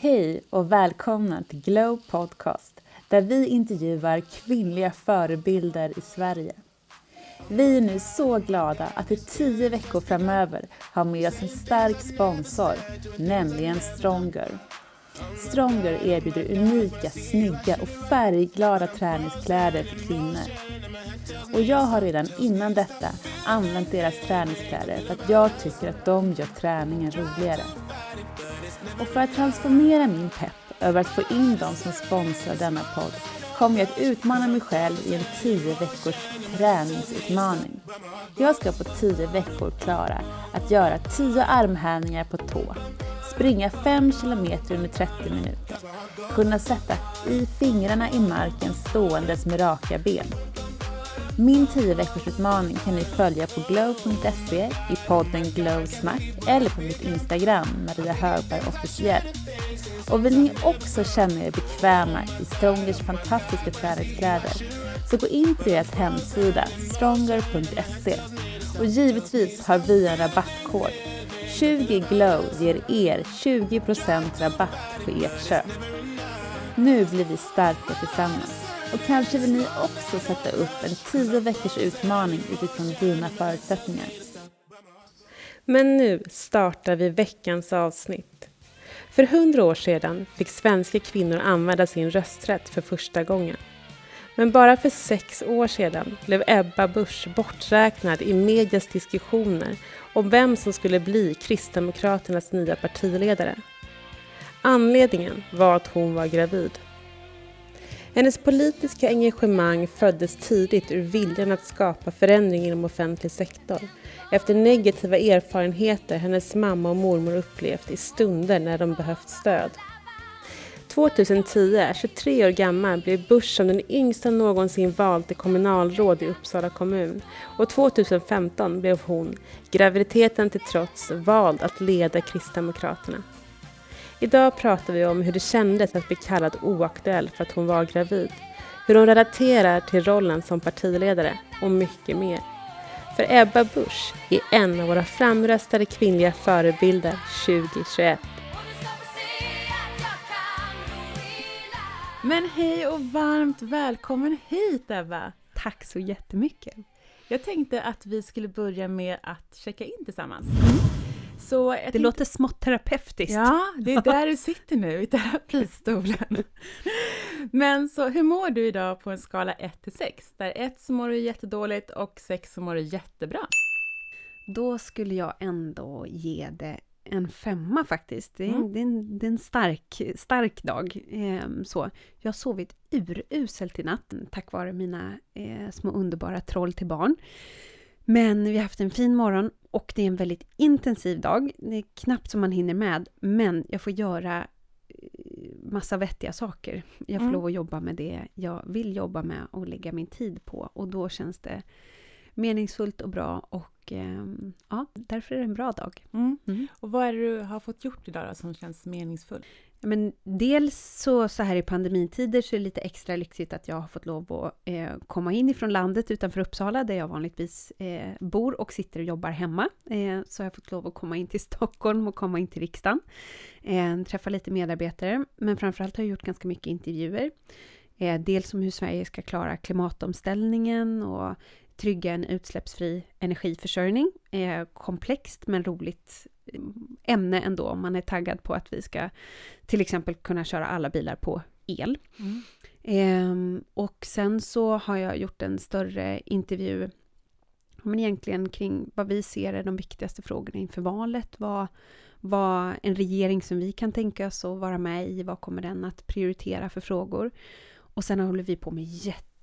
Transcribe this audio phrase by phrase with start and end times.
[0.00, 6.52] Hej och välkomna till Glow Podcast där vi intervjuar kvinnliga förebilder i Sverige.
[7.48, 12.00] Vi är nu så glada att i tio veckor framöver ha med oss en stark
[12.00, 12.74] sponsor,
[13.16, 14.58] nämligen Stronger.
[15.48, 20.48] Stronger erbjuder unika, snygga och färgglada träningskläder för kvinnor.
[21.54, 23.08] Och jag har redan innan detta
[23.46, 27.62] använt deras träningskläder för att jag tycker att de gör träningen roligare.
[29.00, 33.12] Och för att transformera min pepp över att få in dem som sponsrar denna podd
[33.58, 37.80] kommer jag att utmana mig själv i en 10 veckors träningsutmaning.
[38.36, 40.20] Jag ska på 10 veckor klara
[40.52, 42.74] att göra 10 armhävningar på tå,
[43.34, 45.76] springa 5 kilometer under 30 minuter,
[46.34, 46.94] kunna sätta
[47.28, 50.26] i fingrarna i marken ståendes med raka ben.
[51.40, 56.80] Min 10 veckors utmaning kan ni följa på glow.se i podden Glow Snack eller på
[56.80, 59.22] mitt Instagram, Maria Högberg officiell.
[60.10, 64.52] Och vill ni också känna er bekväma i Strongers fantastiska träningskläder
[65.10, 68.20] så gå in på deras hemsida stronger.se
[68.78, 70.90] och givetvis har vi en rabattkod.
[71.48, 75.66] 20 glow ger er 20% rabatt på ert köp.
[76.74, 81.78] Nu blir vi starka tillsammans och kanske vill ni också sätta upp en 10 veckors
[81.78, 84.06] utmaning utifrån dina förutsättningar.
[85.64, 88.48] Men nu startar vi veckans avsnitt.
[89.10, 93.56] För hundra år sedan fick svenska kvinnor använda sin rösträtt för första gången.
[94.34, 99.76] Men bara för sex år sedan blev Ebba Busch borträknad i medias diskussioner
[100.12, 103.54] om vem som skulle bli Kristdemokraternas nya partiledare.
[104.62, 106.70] Anledningen var att hon var gravid.
[108.14, 113.80] Hennes politiska engagemang föddes tidigt ur viljan att skapa förändring inom offentlig sektor
[114.32, 119.70] efter negativa erfarenheter hennes mamma och mormor upplevt i stunder när de behövt stöd.
[120.88, 126.70] 2010, 23 år gammal, blev Busch som den yngsta någonsin vald till kommunalråd i Uppsala
[126.70, 127.22] kommun
[127.58, 129.36] och 2015 blev hon,
[129.70, 133.22] graviditeten till trots, vald att leda Kristdemokraterna.
[134.20, 137.84] Idag pratar vi om hur det kändes att bli kallad oaktuell för att hon var
[137.84, 138.32] gravid,
[138.86, 142.40] hur hon relaterar till rollen som partiledare och mycket mer.
[143.16, 148.18] För Ebba Busch är en av våra framröstade kvinnliga förebilder 2021.
[152.22, 155.32] Men hej och varmt välkommen hit Ebba!
[155.54, 156.74] Tack så jättemycket!
[157.28, 160.46] Jag tänkte att vi skulle börja med att checka in tillsammans.
[161.38, 161.98] Så det tänkte...
[161.98, 163.34] låter smått terapeutiskt.
[163.34, 166.44] Ja, det är där du sitter nu, i terapistolen.
[167.52, 170.32] Men så hur mår du idag på en skala 1 till 6?
[170.36, 173.40] Där 1 så mår du jättedåligt och 6 så mår du jättebra.
[174.54, 178.36] Då skulle jag ändå ge det en femma faktiskt.
[178.36, 178.72] Det är, mm.
[178.72, 180.98] det är, en, det är en, stark, stark dag.
[181.10, 181.90] Eh, så.
[182.18, 187.16] Jag har sovit uruselt i natt tack vare mina eh, små underbara troll till barn.
[188.04, 191.52] Men vi har haft en fin morgon och det är en väldigt intensiv dag.
[191.58, 194.46] Det är knappt som man hinner med, men jag får göra
[194.88, 195.08] eh,
[195.62, 196.82] massa vettiga saker.
[196.98, 197.32] Jag får mm.
[197.32, 200.70] lov att jobba med det jag vill jobba med och lägga min tid på.
[200.72, 201.62] Och då känns det
[202.34, 204.24] meningsfullt och bra och eh,
[204.68, 206.06] ja, därför är det en bra dag.
[206.12, 206.38] Mm.
[206.46, 206.66] Mm.
[206.80, 209.44] Och vad är det du har fått gjort idag då, som känns meningsfullt?
[209.80, 213.76] Men dels så, så här i pandemitider så är det lite extra lyxigt att jag
[213.76, 218.10] har fått lov att eh, komma in ifrån landet utanför Uppsala där jag vanligtvis eh,
[218.20, 219.68] bor och sitter och jobbar hemma.
[219.90, 222.62] Eh, så har jag fått lov att komma in till Stockholm och komma in till
[222.62, 223.00] riksdagen.
[223.62, 227.30] Eh, träffa lite medarbetare, men framförallt har jag gjort ganska mycket intervjuer.
[227.98, 231.36] Eh, dels om hur Sverige ska klara klimatomställningen och
[231.78, 234.12] trygga en utsläppsfri energiförsörjning.
[234.30, 236.26] Eh, komplext men roligt
[237.02, 239.10] ämne ändå om man är taggad på att vi ska
[239.66, 241.98] till exempel kunna köra alla bilar på el.
[242.18, 242.42] Mm.
[242.82, 246.90] Eh, och sen så har jag gjort en större intervju
[247.82, 251.34] men egentligen kring vad vi ser är de viktigaste frågorna inför valet.
[251.40, 251.66] Vad,
[252.20, 255.84] vad en regering som vi kan tänka oss att vara med i, vad kommer den
[255.84, 257.30] att prioritera för frågor?
[257.70, 258.84] Och sen håller vi på med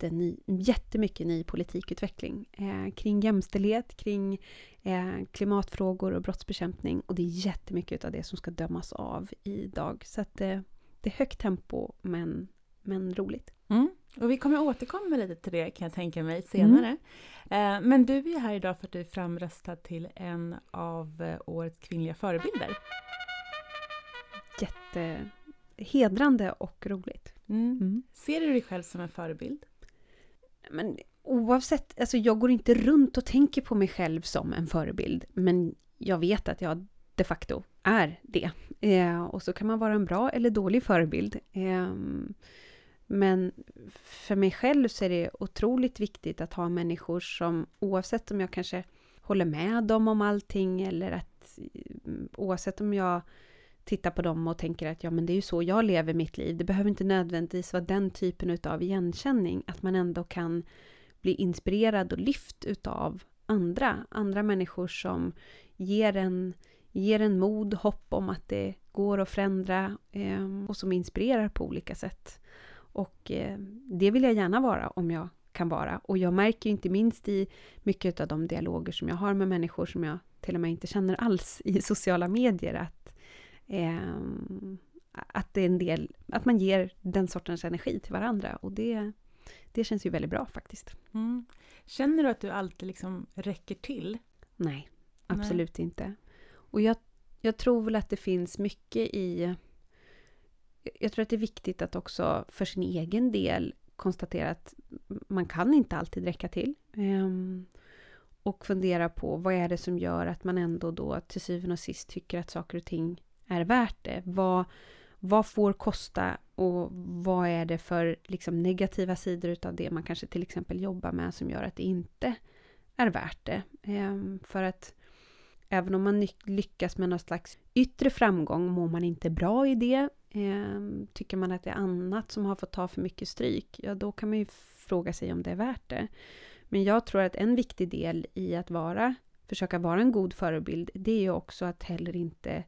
[0.03, 4.39] jätteny, jättemycket ny politikutveckling eh, kring jämställdhet, kring
[4.83, 7.01] eh, klimatfrågor och brottsbekämpning.
[7.01, 10.03] Och det är jättemycket av det som ska dömas av idag.
[10.05, 10.59] Så att eh,
[11.01, 12.47] det är högt tempo men,
[12.81, 13.51] men roligt.
[13.67, 13.89] Mm.
[14.15, 16.97] Och vi kommer återkomma lite till det kan jag tänka mig senare.
[17.49, 17.83] Mm.
[17.83, 21.39] Eh, men du är här idag för att du är framröstad till en av eh,
[21.45, 22.77] årets kvinnliga förebilder.
[24.61, 27.33] Jättehedrande och roligt.
[27.49, 27.77] Mm.
[27.81, 28.03] Mm.
[28.13, 29.65] Ser du dig själv som en förebild?
[30.71, 35.25] Men oavsett, alltså jag går inte runt och tänker på mig själv som en förebild,
[35.33, 38.49] men jag vet att jag de facto är det.
[38.81, 41.39] Eh, och så kan man vara en bra eller dålig förebild.
[41.51, 41.93] Eh,
[43.07, 43.51] men
[44.01, 48.51] för mig själv så är det otroligt viktigt att ha människor som, oavsett om jag
[48.51, 48.83] kanske
[49.21, 51.59] håller med dem om allting eller att
[52.05, 53.21] mm, oavsett om jag
[53.85, 56.37] tittar på dem och tänker att ja, men det är ju så jag lever mitt
[56.37, 56.57] liv.
[56.57, 60.63] Det behöver inte nödvändigtvis vara den typen av igenkänning, att man ändå kan
[61.21, 65.33] bli inspirerad och lyft utav andra, andra människor som
[65.75, 66.53] ger en,
[66.91, 71.65] ger en mod, hopp om att det går att förändra eh, och som inspirerar på
[71.65, 72.39] olika sätt.
[72.75, 75.97] Och eh, det vill jag gärna vara om jag kan vara.
[76.03, 77.47] Och jag märker inte minst i
[77.83, 80.87] mycket av de dialoger som jag har med människor som jag till och med inte
[80.87, 83.04] känner alls i sociala medier att,
[83.67, 84.09] eh,
[85.11, 89.11] att det är en del, att man ger den sortens energi till varandra och det,
[89.71, 90.95] det känns ju väldigt bra faktiskt.
[91.13, 91.45] Mm.
[91.85, 94.17] Känner du att du alltid liksom räcker till?
[94.55, 94.89] Nej,
[95.27, 95.85] absolut Nej.
[95.85, 96.13] inte.
[96.47, 96.97] Och jag,
[97.41, 99.55] jag tror väl att det finns mycket i...
[100.99, 104.73] Jag tror att det är viktigt att också för sin egen del konstatera att
[105.07, 106.75] man kan inte alltid räcka till.
[106.93, 107.65] Um,
[108.43, 111.79] och fundera på vad är det som gör att man ändå då till syvende och
[111.79, 114.21] sist tycker att saker och ting är värt det.
[114.25, 114.65] Vad,
[115.19, 116.89] vad får kosta och
[117.23, 121.33] vad är det för liksom, negativa sidor utav det man kanske till exempel jobbar med
[121.33, 122.35] som gör att det inte
[122.95, 123.61] är värt det.
[123.83, 124.93] Ehm, för att
[125.69, 130.09] även om man lyckas med någon slags yttre framgång mår man inte bra i det.
[130.29, 133.95] Ehm, tycker man att det är annat som har fått ta för mycket stryk, ja
[133.95, 134.45] då kan man ju
[134.75, 136.07] fråga sig om det är värt det.
[136.69, 139.15] Men jag tror att en viktig del i att vara,
[139.47, 142.63] försöka vara en god förebild, det är ju också att heller inte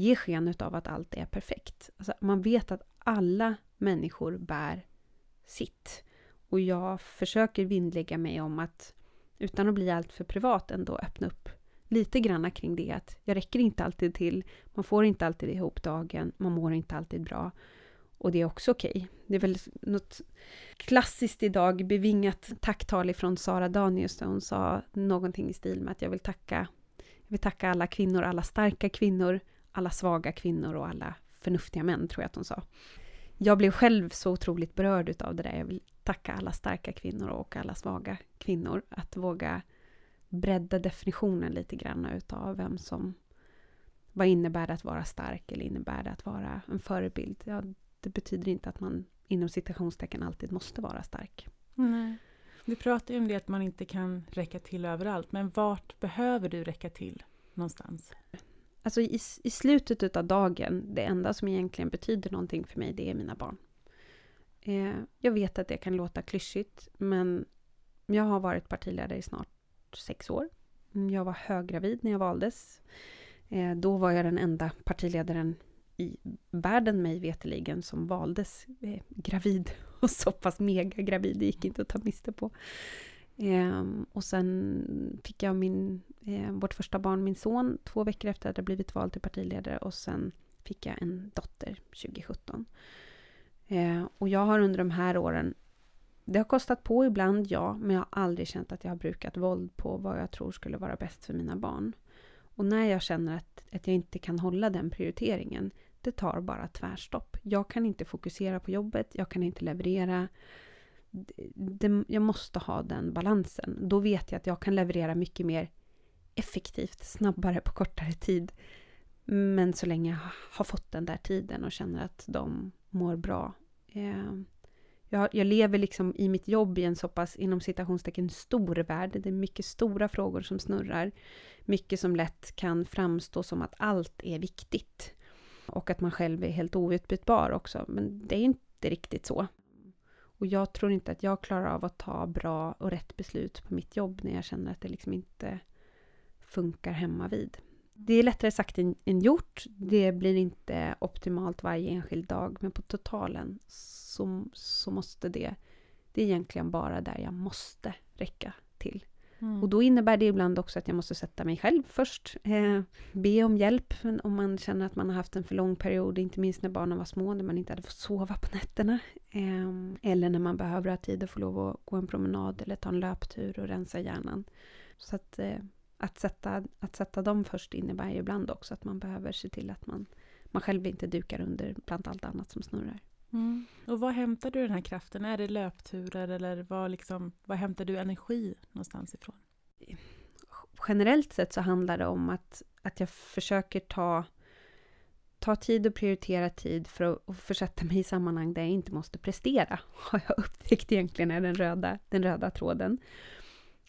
[0.00, 1.90] ge sken av att allt är perfekt.
[1.96, 4.86] Alltså, man vet att alla människor bär
[5.46, 6.04] sitt.
[6.48, 8.94] Och jag försöker vinnlägga mig om att,
[9.38, 11.48] utan att bli alltför privat, ändå öppna upp
[11.88, 14.44] lite granna kring det att jag räcker inte alltid till,
[14.74, 17.50] man får inte alltid ihop dagen, man mår inte alltid bra.
[18.18, 18.90] Och det är också okej.
[18.90, 19.06] Okay.
[19.26, 20.20] Det är väl något
[20.76, 26.02] klassiskt idag bevingat tacktal ifrån Sara Danius där hon sa någonting i stil med att
[26.02, 29.40] jag vill tacka jag vill tacka alla kvinnor, alla starka kvinnor,
[29.72, 32.62] alla svaga kvinnor och alla förnuftiga män, tror jag att hon sa.
[33.36, 35.58] Jag blev själv så otroligt berörd av det där.
[35.58, 38.82] Jag vill tacka alla starka kvinnor och alla svaga kvinnor.
[38.88, 39.62] Att våga
[40.28, 43.14] bredda definitionen lite grann utav vem som...
[44.12, 47.36] Vad innebär det att vara stark eller innebär det att vara en förebild?
[47.44, 47.62] Ja,
[48.00, 51.48] det betyder inte att man inom citationstecken alltid måste vara stark.
[51.74, 52.16] Nej.
[52.64, 56.48] Du pratar ju om det att man inte kan räcka till överallt, men vart behöver
[56.48, 57.22] du räcka till
[57.54, 58.12] någonstans?
[58.82, 63.10] Alltså i, i slutet av dagen, det enda som egentligen betyder någonting för mig, det
[63.10, 63.56] är mina barn.
[64.60, 67.44] Eh, jag vet att det kan låta klyschigt, men
[68.06, 69.48] jag har varit partiledare i snart
[69.96, 70.48] sex år.
[70.94, 72.82] Mm, jag var höggravid när jag valdes.
[73.48, 75.56] Eh, då var jag den enda partiledaren
[75.96, 76.16] i
[76.50, 81.82] världen mig veteligen som valdes eh, gravid och så pass mega gravid, det gick inte
[81.82, 82.50] att ta miste på.
[83.40, 88.50] Eh, och sen fick jag min, eh, vårt första barn, min son, två veckor efter
[88.50, 90.32] att jag blivit vald till partiledare och sen
[90.64, 92.64] fick jag en dotter 2017.
[93.68, 95.54] Eh, och jag har under de här åren
[96.24, 99.36] det har kostat på ibland, ja, men jag har aldrig känt att jag har brukat
[99.36, 101.92] våld på vad jag tror skulle vara bäst för mina barn.
[102.40, 105.70] Och när jag känner att, att jag inte kan hålla den prioriteringen,
[106.00, 107.36] det tar bara tvärstopp.
[107.42, 110.28] Jag kan inte fokusera på jobbet, jag kan inte leverera.
[111.54, 113.78] Det, jag måste ha den balansen.
[113.88, 115.70] Då vet jag att jag kan leverera mycket mer
[116.34, 118.52] effektivt, snabbare på kortare tid.
[119.24, 120.18] Men så länge jag
[120.56, 123.52] har fått den där tiden och känner att de mår bra.
[123.86, 124.32] Eh,
[125.08, 129.10] jag, jag, lever liksom i mitt jobb i en så pass, inom citationstecken, stor värld.
[129.12, 131.12] Det är mycket stora frågor som snurrar.
[131.64, 135.14] Mycket som lätt kan framstå som att allt är viktigt.
[135.66, 137.84] Och att man själv är helt outbytbar också.
[137.88, 139.46] Men det är inte riktigt så.
[140.40, 143.74] Och jag tror inte att jag klarar av att ta bra och rätt beslut på
[143.74, 145.58] mitt jobb när jag känner att det liksom inte
[146.40, 147.58] funkar hemma vid.
[147.92, 149.64] Det är lättare sagt än, gjort.
[149.68, 155.54] Det blir inte optimalt varje enskild dag, men på totalen så, så måste det...
[156.12, 159.04] Det är egentligen bara där jag måste räcka till.
[159.42, 159.62] Mm.
[159.62, 162.36] Och då innebär det ibland också att jag måste sätta mig själv först.
[162.42, 162.82] Eh,
[163.12, 166.40] be om hjälp om man känner att man har haft en för lång period, inte
[166.40, 168.98] minst när barnen var små, när man inte hade fått sova på nätterna.
[169.30, 172.76] Eh, eller när man behöver ha tid att få lov att gå en promenad eller
[172.76, 174.44] ta en löptur och rensa hjärnan.
[174.98, 175.58] Så att, eh,
[175.98, 179.70] att, sätta, att sätta dem först innebär ju ibland också att man behöver se till
[179.70, 180.06] att man,
[180.44, 183.00] man själv inte dukar under bland allt annat som snurrar.
[183.32, 183.66] Mm.
[183.86, 185.24] Och var hämtar du den här kraften?
[185.24, 189.36] Är det löpturer eller var, liksom, var hämtar du energi någonstans ifrån?
[190.88, 194.24] Generellt sett så handlar det om att, att jag försöker ta
[195.40, 198.92] ta tid och prioritera tid för att, och försätta mig i sammanhang där jag inte
[198.92, 202.98] måste prestera, har jag upptäckt egentligen är den röda, den röda tråden.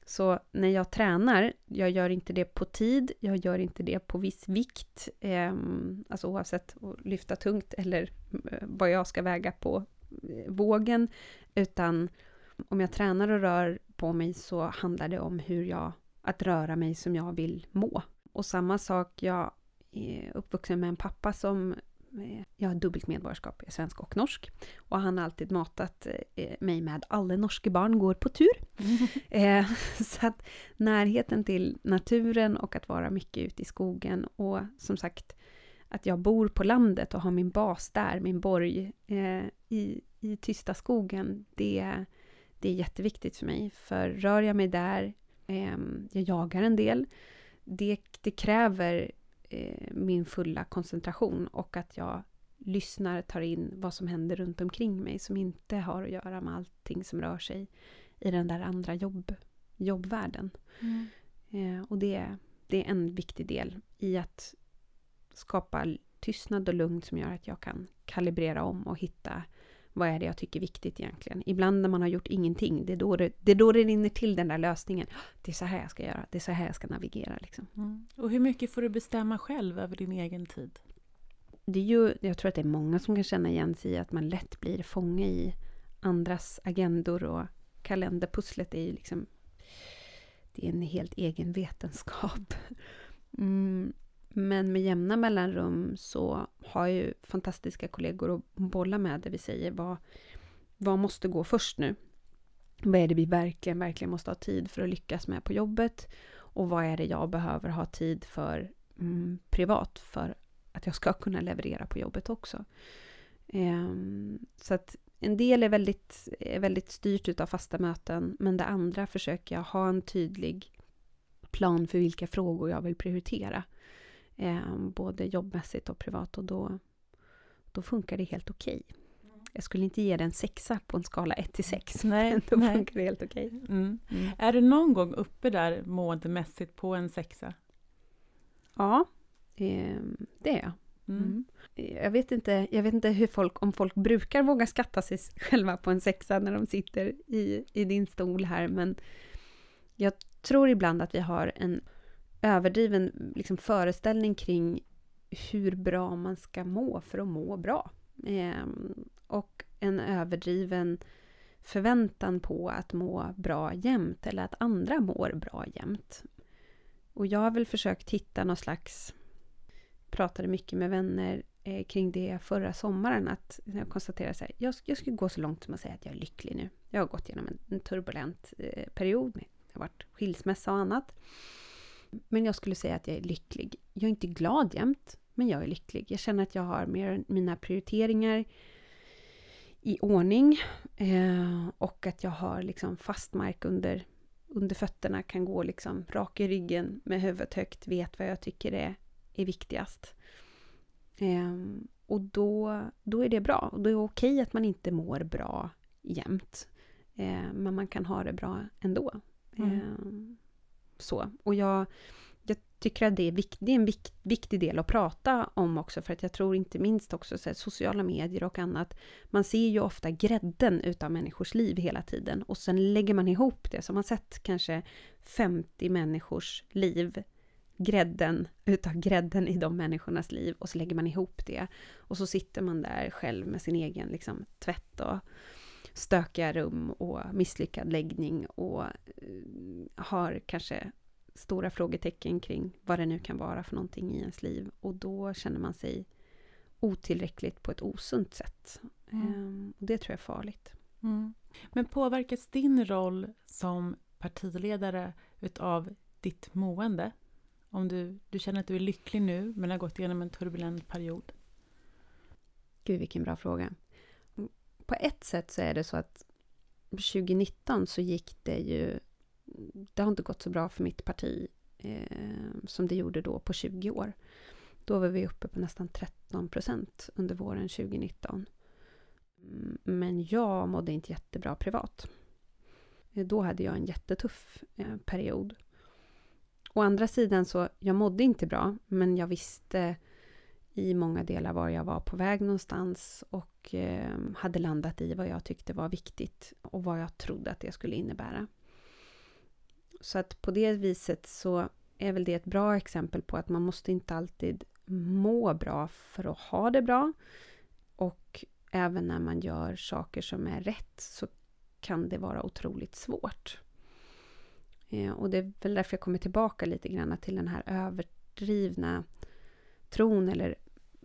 [0.05, 4.17] Så när jag tränar, jag gör inte det på tid, jag gör inte det på
[4.17, 5.53] viss vikt, eh,
[6.09, 8.11] alltså oavsett att lyfta tungt eller
[8.51, 9.85] eh, vad jag ska väga på
[10.23, 11.07] eh, vågen,
[11.55, 12.09] utan
[12.69, 15.91] om jag tränar och rör på mig så handlar det om hur jag,
[16.21, 18.01] att röra mig som jag vill må.
[18.33, 19.51] Och samma sak, jag
[19.91, 21.75] är uppvuxen med en pappa som
[22.55, 24.51] jag har dubbelt medborgarskap, jag är svensk och norsk.
[24.77, 28.53] Och han har alltid matat eh, mig med alla norska barn går på tur.
[29.31, 29.63] Mm.
[30.03, 30.43] så att
[30.77, 35.35] närheten till naturen och att vara mycket ute i skogen och som sagt
[35.89, 38.91] att jag bor på landet och har min bas där, min borg
[39.69, 42.05] i, i tysta skogen, det,
[42.59, 43.69] det är jätteviktigt för mig.
[43.69, 45.13] För rör jag mig där,
[46.11, 47.05] jag jagar en del,
[47.63, 49.11] det, det kräver
[49.51, 52.23] eh, min fulla koncentration och att jag
[52.57, 56.55] lyssnar, tar in vad som händer runt omkring mig som inte har att göra med
[56.55, 57.67] allting som rör sig
[58.19, 59.35] i den där andra jobb,
[59.77, 60.51] jobbvärlden.
[60.79, 61.07] Mm.
[61.49, 64.55] Eh, och det, det är en viktig del i att
[65.33, 65.85] skapa
[66.19, 69.43] tystnad och lugn som gör att jag kan kalibrera om och hitta
[69.93, 71.43] vad är det jag tycker är viktigt egentligen?
[71.45, 74.09] Ibland när man har gjort ingenting, det är då det, det, är då det rinner
[74.09, 75.07] till den där lösningen.
[75.41, 77.37] Det är så här jag ska göra, det är så här jag ska navigera.
[77.41, 77.67] Liksom.
[77.77, 78.07] Mm.
[78.15, 80.79] Och hur mycket får du bestämma själv över din egen tid?
[81.65, 83.97] Det är ju, jag tror att det är många som kan känna igen sig i
[83.97, 85.55] att man lätt blir fånge i
[85.99, 87.45] andras agendor och
[87.81, 89.25] kalenderpusslet är ju liksom
[90.53, 92.53] det är en helt egen vetenskap.
[93.37, 93.93] Mm.
[94.33, 99.37] Men med jämna mellanrum så har jag ju fantastiska kollegor att bolla med, där vi
[99.37, 99.97] säger vad,
[100.77, 101.95] vad måste gå först nu?
[102.83, 106.07] Vad är det vi verkligen, verkligen måste ha tid för att lyckas med på jobbet?
[106.33, 110.35] Och vad är det jag behöver ha tid för mm, privat för
[110.71, 112.65] att jag ska kunna leverera på jobbet också?
[113.53, 118.65] Um, så att en del är väldigt, är väldigt styrt utav fasta möten, men det
[118.65, 120.71] andra försöker jag ha en tydlig
[121.51, 123.63] plan för vilka frågor jag vill prioritera
[124.41, 126.79] eh, både jobbmässigt och privat och då,
[127.71, 128.81] då funkar det helt okej.
[128.85, 128.97] Okay.
[129.53, 132.41] Jag skulle inte ge det en sexa på en skala 1 till 6, nej, men
[132.49, 132.75] då nej.
[132.75, 133.47] funkar det helt okej.
[133.47, 133.75] Okay.
[133.75, 133.99] Mm.
[134.09, 134.29] Mm.
[134.37, 137.53] Är du någon gång uppe där måendemässigt på en sexa?
[138.75, 139.05] Ja,
[139.55, 139.97] eh,
[140.39, 140.71] det är jag.
[141.07, 141.23] Mm.
[141.23, 141.45] mm.
[142.03, 145.77] Jag, vet inte, jag vet inte hur folk, om folk brukar våga skatta sig själva
[145.77, 148.95] på en sexa när de sitter i, i din stol här, men
[149.95, 151.81] jag tror ibland att vi har en
[152.41, 154.83] överdriven liksom, föreställning kring
[155.51, 157.91] hur bra man ska må för att må bra.
[158.23, 158.65] Eh,
[159.27, 160.97] och en överdriven
[161.61, 166.23] förväntan på att må bra jämt eller att andra mår bra jämt.
[167.13, 169.13] Och jag har väl försökt hitta någon slags...
[170.09, 173.27] pratade mycket med vänner eh, kring det förra sommaren.
[173.27, 176.05] Att jag konstaterade så här, jag, jag skulle gå så långt som att säga att
[176.05, 176.69] jag är lycklig nu.
[176.89, 179.33] Jag har gått igenom en, en turbulent eh, period.
[179.33, 181.13] Det har varit skilsmässa och annat.
[182.27, 183.75] Men jag skulle säga att jag är lycklig.
[183.93, 186.05] Jag är inte glad jämt, men jag är lycklig.
[186.11, 188.45] Jag känner att jag har mer mina prioriteringar
[189.81, 190.57] i ordning
[190.95, 194.05] eh, och att jag har liksom fast mark under,
[194.47, 198.71] under fötterna, kan gå liksom rak i ryggen med huvudet högt, vet vad jag tycker
[198.71, 198.95] är,
[199.33, 200.15] är viktigast.
[201.17, 201.55] Eh,
[202.05, 203.69] och då, då är det bra.
[203.71, 205.69] Och då är det okej att man inte mår bra
[206.01, 206.67] jämt.
[207.15, 209.11] Eh, men man kan ha det bra ändå.
[209.57, 210.37] Mm.
[211.01, 211.31] Så.
[211.43, 211.85] Och jag,
[212.43, 215.77] jag tycker att det är, vikt, det är en vikt, viktig del att prata om
[215.77, 218.97] också, för att jag tror inte minst också så här, sociala medier och annat.
[219.25, 223.71] Man ser ju ofta grädden utav människors liv hela tiden och sen lägger man ihop
[223.71, 224.81] det, så man sett kanske
[225.21, 227.23] 50 människors liv
[227.77, 231.67] grädden utav grädden i de människornas liv och så lägger man ihop det.
[231.95, 235.17] Och så sitter man där själv med sin egen liksom, tvätt och
[235.93, 238.91] stökiga rum och misslyckad läggning och eh,
[239.95, 240.91] har kanske
[241.33, 244.71] stora frågetecken kring vad det nu kan vara för någonting i ens liv.
[244.79, 246.05] Och då känner man sig
[246.79, 248.81] otillräckligt på ett osunt sätt.
[249.11, 249.27] Mm.
[249.27, 250.69] Ehm, det tror jag är farligt.
[251.03, 251.33] Mm.
[251.73, 257.11] Men påverkas din roll som partiledare utav ditt mående?
[257.69, 260.87] Om du, du känner att du är lycklig nu, men har gått igenom en turbulent
[260.87, 261.31] period?
[262.83, 263.73] Gud, vilken bra fråga
[264.91, 266.25] på ett sätt så är det så att
[266.89, 268.99] 2019 så gick det ju...
[269.93, 272.17] Det har inte gått så bra för mitt parti eh,
[272.67, 274.13] som det gjorde då på 20 år.
[274.85, 278.45] Då var vi uppe på nästan 13 procent under våren 2019.
[279.43, 282.07] Mm, men jag mådde inte jättebra privat.
[283.13, 285.55] Eh, då hade jag en jättetuff eh, period.
[286.73, 289.95] Å andra sidan så, jag mådde inte bra, men jag visste
[290.73, 295.13] i många delar var jag var på väg någonstans och och ehm, hade landat i
[295.13, 298.47] vad jag tyckte var viktigt och vad jag trodde att det skulle innebära.
[300.01, 303.61] Så att på det viset så är väl det ett bra exempel på att man
[303.61, 307.13] måste inte alltid må bra för att ha det bra.
[307.95, 311.27] Och även när man gör saker som är rätt så
[311.79, 313.61] kan det vara otroligt svårt.
[314.89, 319.03] Eh, och det är väl därför jag kommer tillbaka lite grann till den här överdrivna
[319.89, 320.55] tron eller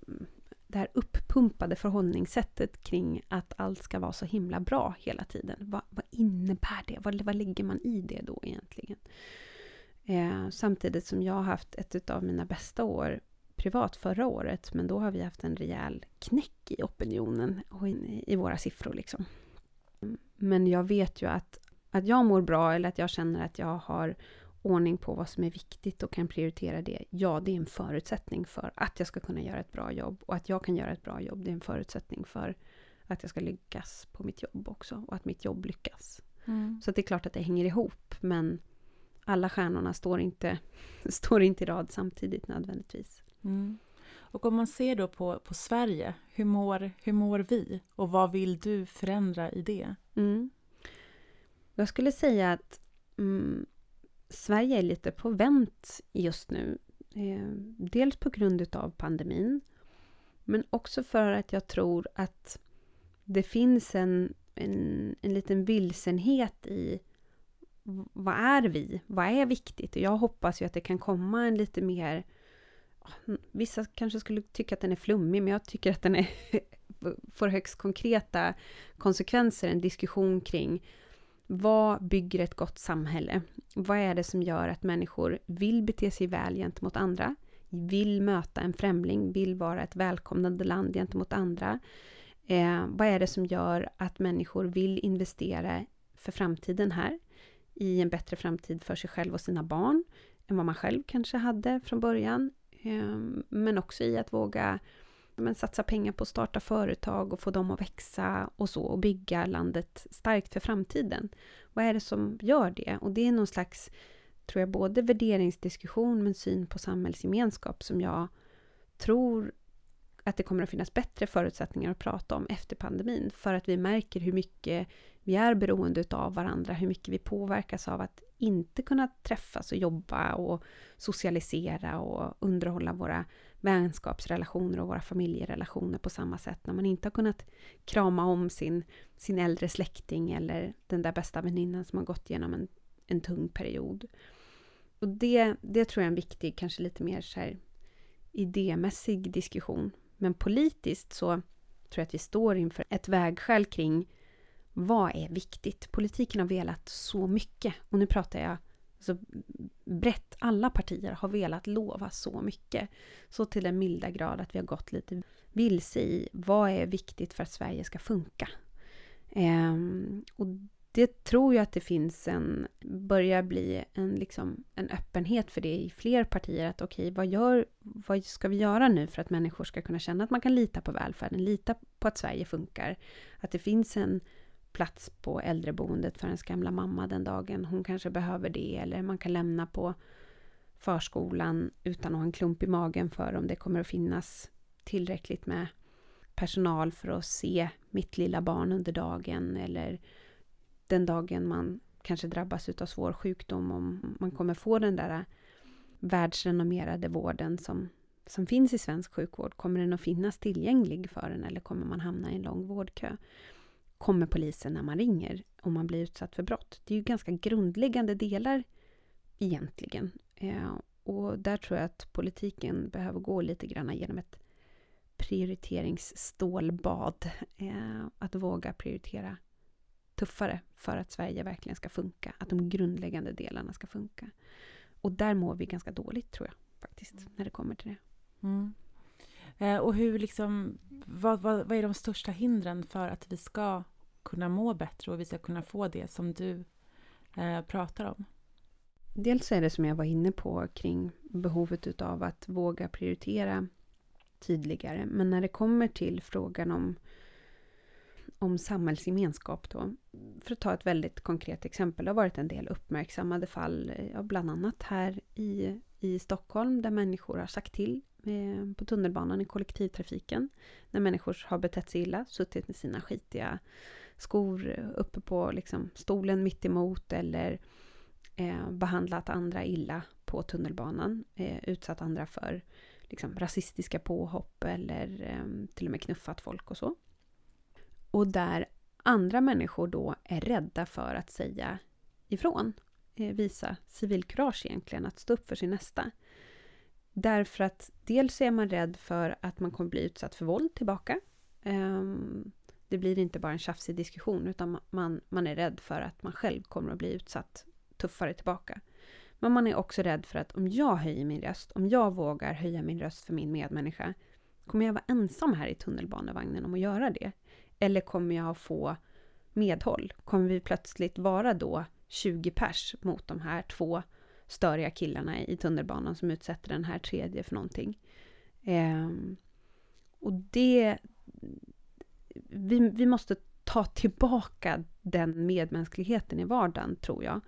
[0.09, 0.27] mm,
[0.67, 5.57] det här uppumpade förhållningssättet kring att allt ska vara så himla bra hela tiden.
[5.61, 6.99] Vad, vad innebär det?
[7.01, 8.99] Vad, vad lägger man i det då egentligen?
[10.05, 13.21] Eh, samtidigt som jag har haft ett av mina bästa år
[13.57, 18.25] privat förra året, men då har vi haft en rejäl knäck i opinionen och i,
[18.27, 18.95] i våra siffror.
[18.95, 19.25] Liksom.
[20.01, 20.19] Mm.
[20.37, 23.77] Men jag vet ju att, att jag mår bra eller att jag känner att jag
[23.79, 24.17] har
[24.67, 27.05] ordning på vad som är viktigt och kan prioritera det.
[27.11, 30.23] Ja, det är en förutsättning för att jag ska kunna göra ett bra jobb.
[30.27, 32.55] Och att jag kan göra ett bra jobb, det är en förutsättning för
[33.07, 35.05] att jag ska lyckas på mitt jobb också.
[35.09, 36.23] Och att mitt jobb lyckas.
[36.45, 36.81] Mm.
[36.85, 38.61] Så det är klart att det hänger ihop, men
[39.25, 40.59] alla stjärnorna står inte,
[41.05, 43.23] står inte i rad samtidigt nödvändigtvis.
[43.45, 43.79] Mm.
[44.17, 47.83] Och om man ser då på, på Sverige, hur mår, hur mår vi?
[47.95, 49.95] Och vad vill du förändra i det?
[50.15, 50.51] Mm.
[51.75, 52.81] Jag skulle säga att
[53.19, 53.67] mm,
[54.29, 56.79] Sverige är lite på vänt just nu.
[57.15, 59.61] Eh, dels på grund av pandemin,
[60.45, 62.59] men också för att jag tror att
[63.25, 67.01] det finns en, en, en liten vilsenhet i
[68.13, 69.01] vad är vi?
[69.07, 69.97] Vad är viktigt?
[69.97, 72.25] Och jag hoppas ju att det kan komma en lite mer...
[73.53, 76.29] Vissa kanske skulle tycka att den är flummig, men jag tycker att den är,
[77.35, 78.55] får högst konkreta
[78.99, 79.69] konsekvenser.
[79.69, 80.83] En diskussion kring
[81.47, 83.43] vad bygger ett gott samhälle?
[83.75, 87.37] Vad är det som gör att människor vill bete sig väl gentemot andra?
[87.69, 91.81] Vill möta en främling, vill vara ett välkomnande land gentemot andra?
[92.47, 97.19] Eh, vad är det som gör att människor vill investera för framtiden här?
[97.75, 100.05] I en bättre framtid för sig själv och sina barn
[100.47, 102.51] än vad man själv kanske hade från början.
[102.71, 103.17] Eh,
[103.49, 104.79] men också i att våga
[105.37, 108.99] men, satsa pengar på att starta företag och få dem att växa och så och
[108.99, 111.29] bygga landet starkt för framtiden.
[111.73, 112.99] Vad är det som gör det?
[113.01, 113.91] Och det är någon slags,
[114.47, 118.29] tror jag, både värderingsdiskussion men syn på samhällsgemenskap som jag
[118.99, 119.53] tror
[120.25, 123.31] att det kommer att finnas bättre förutsättningar att prata om efter pandemin.
[123.35, 124.89] För att vi märker hur mycket
[125.23, 129.79] vi är beroende av varandra, hur mycket vi påverkas av att inte kunna träffas och
[129.79, 130.65] jobba och
[130.97, 133.25] socialisera och underhålla våra
[133.67, 136.67] vänskapsrelationer och våra familjerelationer på samma sätt.
[136.67, 137.47] När man inte har kunnat
[137.85, 138.85] krama om sin,
[139.17, 142.69] sin äldre släkting eller den där bästa väninnan som har gått igenom en,
[143.07, 144.05] en tung period.
[144.99, 147.59] Och det, det tror jag är en viktig, kanske lite mer så här,
[148.33, 149.91] idémässig diskussion.
[150.17, 151.43] Men politiskt så tror
[151.91, 154.09] jag att vi står inför ett vägskäl kring
[154.73, 155.93] vad är viktigt?
[155.93, 157.75] Politiken har velat så mycket.
[157.91, 158.57] Och nu pratar jag
[158.97, 159.17] alltså,
[159.85, 160.37] brett.
[160.39, 162.89] Alla partier har velat lova så mycket.
[163.29, 167.35] Så till den milda grad att vi har gått lite vilse i vad är viktigt
[167.35, 168.49] för att Sverige ska funka.
[169.31, 170.47] Ehm, och
[170.93, 175.75] det tror jag att det finns en, börjar bli en, liksom, en öppenhet för det
[175.75, 176.69] i fler partier.
[176.69, 180.25] Att okej, okay, vad, vad ska vi göra nu för att människor ska kunna känna
[180.25, 182.97] att man kan lita på välfärden, lita på att Sverige funkar.
[183.41, 184.21] Att det finns en
[184.77, 188.77] plats på äldreboendet för ens gamla mamma den dagen hon kanske behöver det.
[188.77, 189.95] Eller man kan lämna på
[190.79, 194.51] förskolan utan att ha en klump i magen för om det kommer att finnas
[194.85, 195.67] tillräckligt med
[196.35, 199.57] personal för att se mitt lilla barn under dagen.
[199.57, 200.01] Eller
[200.87, 205.25] den dagen man kanske drabbas av svår sjukdom, om man kommer få den där
[206.01, 207.89] världsrenommerade vården som,
[208.27, 209.57] som finns i svensk sjukvård.
[209.57, 213.17] Kommer den att finnas tillgänglig för en eller kommer man hamna i en lång vårdkö?
[213.99, 216.81] Kommer polisen när man ringer om man blir utsatt för brott?
[216.85, 218.65] Det är ju ganska grundläggande delar
[219.39, 220.13] egentligen.
[220.35, 224.39] Eh, och där tror jag att politiken behöver gå lite grann genom ett
[225.17, 227.31] prioriteringsstålbad.
[227.57, 229.37] Eh, att våga prioritera
[230.15, 232.35] tuffare för att Sverige verkligen ska funka.
[232.39, 234.31] Att de grundläggande delarna ska funka.
[235.01, 237.33] Och där mår vi ganska dåligt tror jag faktiskt, mm.
[237.37, 237.97] när det kommer till det.
[238.47, 238.75] Mm.
[239.59, 243.83] Eh, och hur liksom, vad, vad, vad är de största hindren för att vi ska
[244.23, 246.65] kunna må bättre och vi ska kunna få det som du
[247.37, 248.25] eh, pratar om?
[249.15, 253.69] Dels är det som jag var inne på kring behovet utav att våga prioritera
[254.39, 255.07] tydligare.
[255.07, 256.97] Men när det kommer till frågan om,
[258.39, 259.95] om samhällsgemenskap då.
[260.41, 262.05] För att ta ett väldigt konkret exempel.
[262.05, 266.91] Det har varit en del uppmärksammade fall, eh, bland annat här i, i Stockholm, där
[266.91, 270.49] människor har sagt till Eh, på tunnelbanan i kollektivtrafiken.
[270.91, 273.59] När människor har betett sig illa, suttit med sina skitiga
[274.17, 277.59] skor uppe på liksom, stolen mitt emot eller
[278.37, 281.25] eh, behandlat andra illa på tunnelbanan.
[281.35, 282.63] Eh, utsatt andra för
[283.03, 286.97] liksom, rasistiska påhopp eller eh, till och med knuffat folk och så.
[288.11, 291.79] Och där andra människor då är rädda för att säga
[292.29, 292.73] ifrån.
[293.15, 296.11] Eh, visa civilkurage egentligen, att stå upp för sin nästa.
[297.19, 301.21] Därför att dels är man rädd för att man kommer bli utsatt för våld tillbaka.
[301.63, 302.53] Ehm,
[302.89, 306.33] det blir inte bara en tjafsig diskussion utan man, man är rädd för att man
[306.33, 308.81] själv kommer att bli utsatt tuffare tillbaka.
[309.39, 312.53] Men man är också rädd för att om jag höjer min röst, om jag vågar
[312.53, 314.15] höja min röst för min medmänniska,
[314.67, 317.33] kommer jag vara ensam här i tunnelbanevagnen om att göra det?
[317.79, 318.97] Eller kommer jag få
[319.53, 320.13] medhåll?
[320.25, 324.03] Kommer vi plötsligt vara då 20 pers mot de här två
[324.47, 327.99] störiga killarna i tunnelbanan som utsätter den här tredje för någonting?
[328.63, 329.11] Eh,
[330.21, 330.99] och det...
[332.49, 337.41] Vi, vi måste ta tillbaka den medmänskligheten i vardagen, tror jag.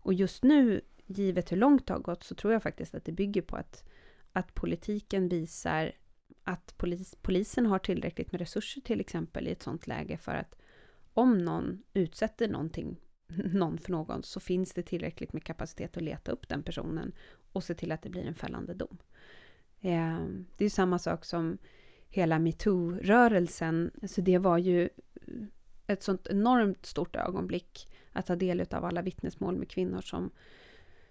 [0.00, 3.12] Och just nu, givet hur långt det har gått, så tror jag faktiskt att det
[3.12, 3.84] bygger på att,
[4.32, 5.92] att politiken visar
[6.44, 10.56] att polis, polisen har tillräckligt med resurser till exempel i ett sånt läge för att
[11.14, 12.96] om någon utsätter någonting,
[13.28, 17.12] någon för någon så finns det tillräckligt med kapacitet att leta upp den personen
[17.52, 18.98] och se till att det blir en fällande dom.
[19.80, 20.20] Eh,
[20.56, 21.58] det är samma sak som
[22.08, 23.90] hela metoo-rörelsen.
[24.02, 24.88] Alltså det var ju
[25.86, 30.30] ett sånt enormt stort ögonblick att ta del av alla vittnesmål med kvinnor som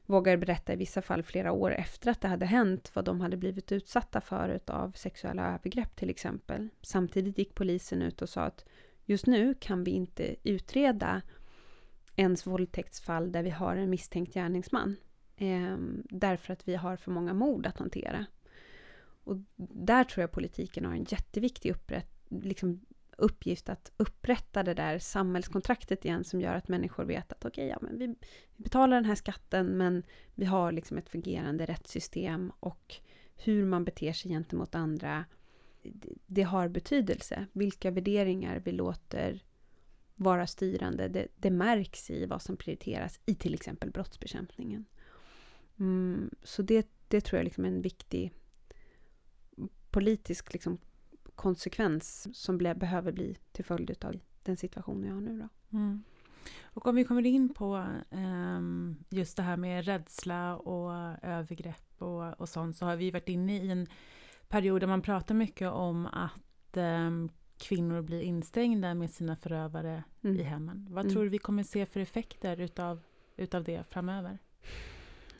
[0.06, 3.38] vågar berätta i vissa fall flera år efter att det hade hänt vad de hade
[3.38, 6.69] blivit utsatta för av sexuella övergrepp till exempel.
[6.82, 8.65] Samtidigt gick polisen ut och sa att
[9.06, 11.21] just nu kan vi inte utreda
[12.17, 14.95] ens våldtäktsfall där vi har en misstänkt gärningsman.
[15.36, 15.77] Eh,
[16.10, 18.25] därför att vi har för många mord att hantera.
[19.23, 22.82] Och där tror jag politiken har en jätteviktig upprätt, liksom
[23.17, 27.67] uppgift att upprätta det där samhällskontraktet igen som gör att människor vet att okej, okay,
[27.67, 28.08] ja, men vi,
[28.56, 30.03] vi, betalar den här skatten men
[30.36, 32.95] vi har liksom ett fungerande rättssystem och
[33.36, 35.25] hur man beter sig gentemot andra
[35.84, 37.45] det, det har betydelse.
[37.51, 39.43] Vilka värderingar vi låter
[40.17, 44.86] vara styrande, det, det, märks i vad som prioriteras i till exempel brottsbekämpningen.
[45.80, 48.34] Mm, så det, det tror jag liksom är en viktig
[49.89, 50.77] politisk liksom
[51.36, 55.39] konsekvens som ble, behöver bli till följd av den situation jag har nu.
[55.39, 55.77] Då.
[55.77, 56.03] Mm.
[56.63, 62.41] Och om vi kommer in på um, just det här med rädsla och övergrepp och,
[62.41, 63.88] och sånt så har vi varit inne i en
[64.47, 70.39] period där man pratar mycket om att um, kvinnor blir instängda med sina förövare mm.
[70.39, 70.88] i hemmen.
[70.89, 71.13] Vad mm.
[71.13, 73.00] tror du vi kommer se för effekter utav,
[73.38, 74.38] utav det framöver?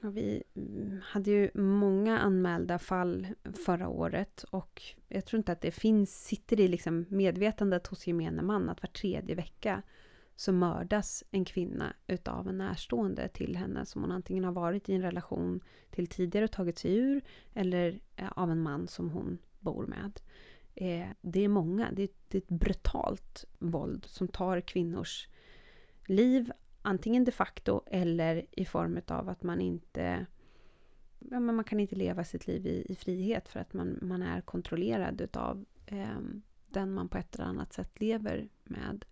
[0.01, 3.27] Ja, vi mm, hade ju många anmälda fall
[3.65, 8.41] förra året och jag tror inte att det finns, sitter i liksom medvetandet hos gemene
[8.41, 9.84] man att var tredje vecka
[10.36, 14.93] så mördas en kvinna utav en närstående till henne som hon antingen har varit i
[14.93, 17.21] en relation till tidigare och tagit sig ur
[17.53, 17.99] eller
[18.32, 20.19] av en man som hon bor med.
[20.79, 25.27] Eh, det är många, det är, det är ett brutalt våld som tar kvinnors
[26.07, 30.25] liv, antingen de facto eller i form av att man inte
[31.19, 34.21] ja, men man kan inte leva sitt liv i, i frihet för att man, man
[34.21, 36.19] är kontrollerad utav eh,
[36.67, 39.05] den man på ett eller annat sätt lever med.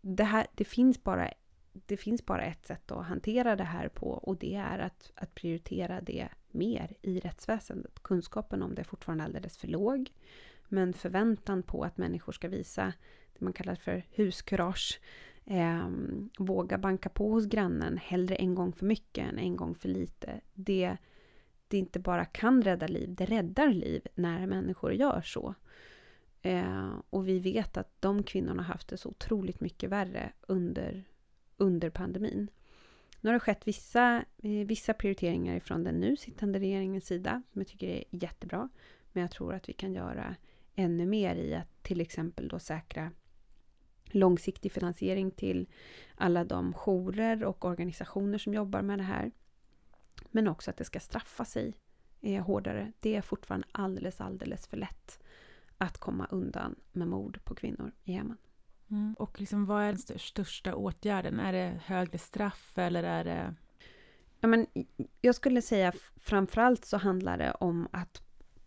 [0.00, 1.30] Det, här, det, finns bara,
[1.72, 5.34] det finns bara ett sätt att hantera det här på och det är att, att
[5.34, 8.02] prioritera det mer i rättsväsendet.
[8.02, 10.10] Kunskapen om det är fortfarande alldeles för låg.
[10.68, 12.92] Men förväntan på att människor ska visa
[13.32, 15.00] det man kallar för huskurage
[15.44, 15.88] eh,
[16.38, 20.40] våga banka på hos grannen hellre en gång för mycket än en gång för lite.
[20.54, 20.96] Det,
[21.68, 25.54] det inte bara kan rädda liv, det räddar liv när människor gör så.
[26.42, 31.04] Eh, och vi vet att de kvinnorna har haft det så otroligt mycket värre under,
[31.56, 32.50] under pandemin.
[33.20, 37.60] Nu har det skett vissa, eh, vissa prioriteringar från den nu sittande regeringens sida som
[37.60, 38.68] jag tycker är jättebra.
[39.12, 40.36] Men jag tror att vi kan göra
[40.76, 43.12] ännu mer i att till exempel då säkra
[44.04, 45.68] långsiktig finansiering till
[46.14, 49.30] alla de jourer och organisationer som jobbar med det här.
[50.30, 51.74] Men också att det ska straffa sig
[52.20, 52.92] eh, hårdare.
[53.00, 55.22] Det är fortfarande alldeles, alldeles för lätt
[55.78, 58.36] att komma undan med mord på kvinnor i hemmen.
[58.90, 59.14] Mm.
[59.18, 61.40] Och liksom, vad är den största åtgärden?
[61.40, 63.54] Är det högre straff eller är det...
[64.40, 64.66] Ja, men
[65.20, 68.25] jag skulle säga framförallt så handlar det om att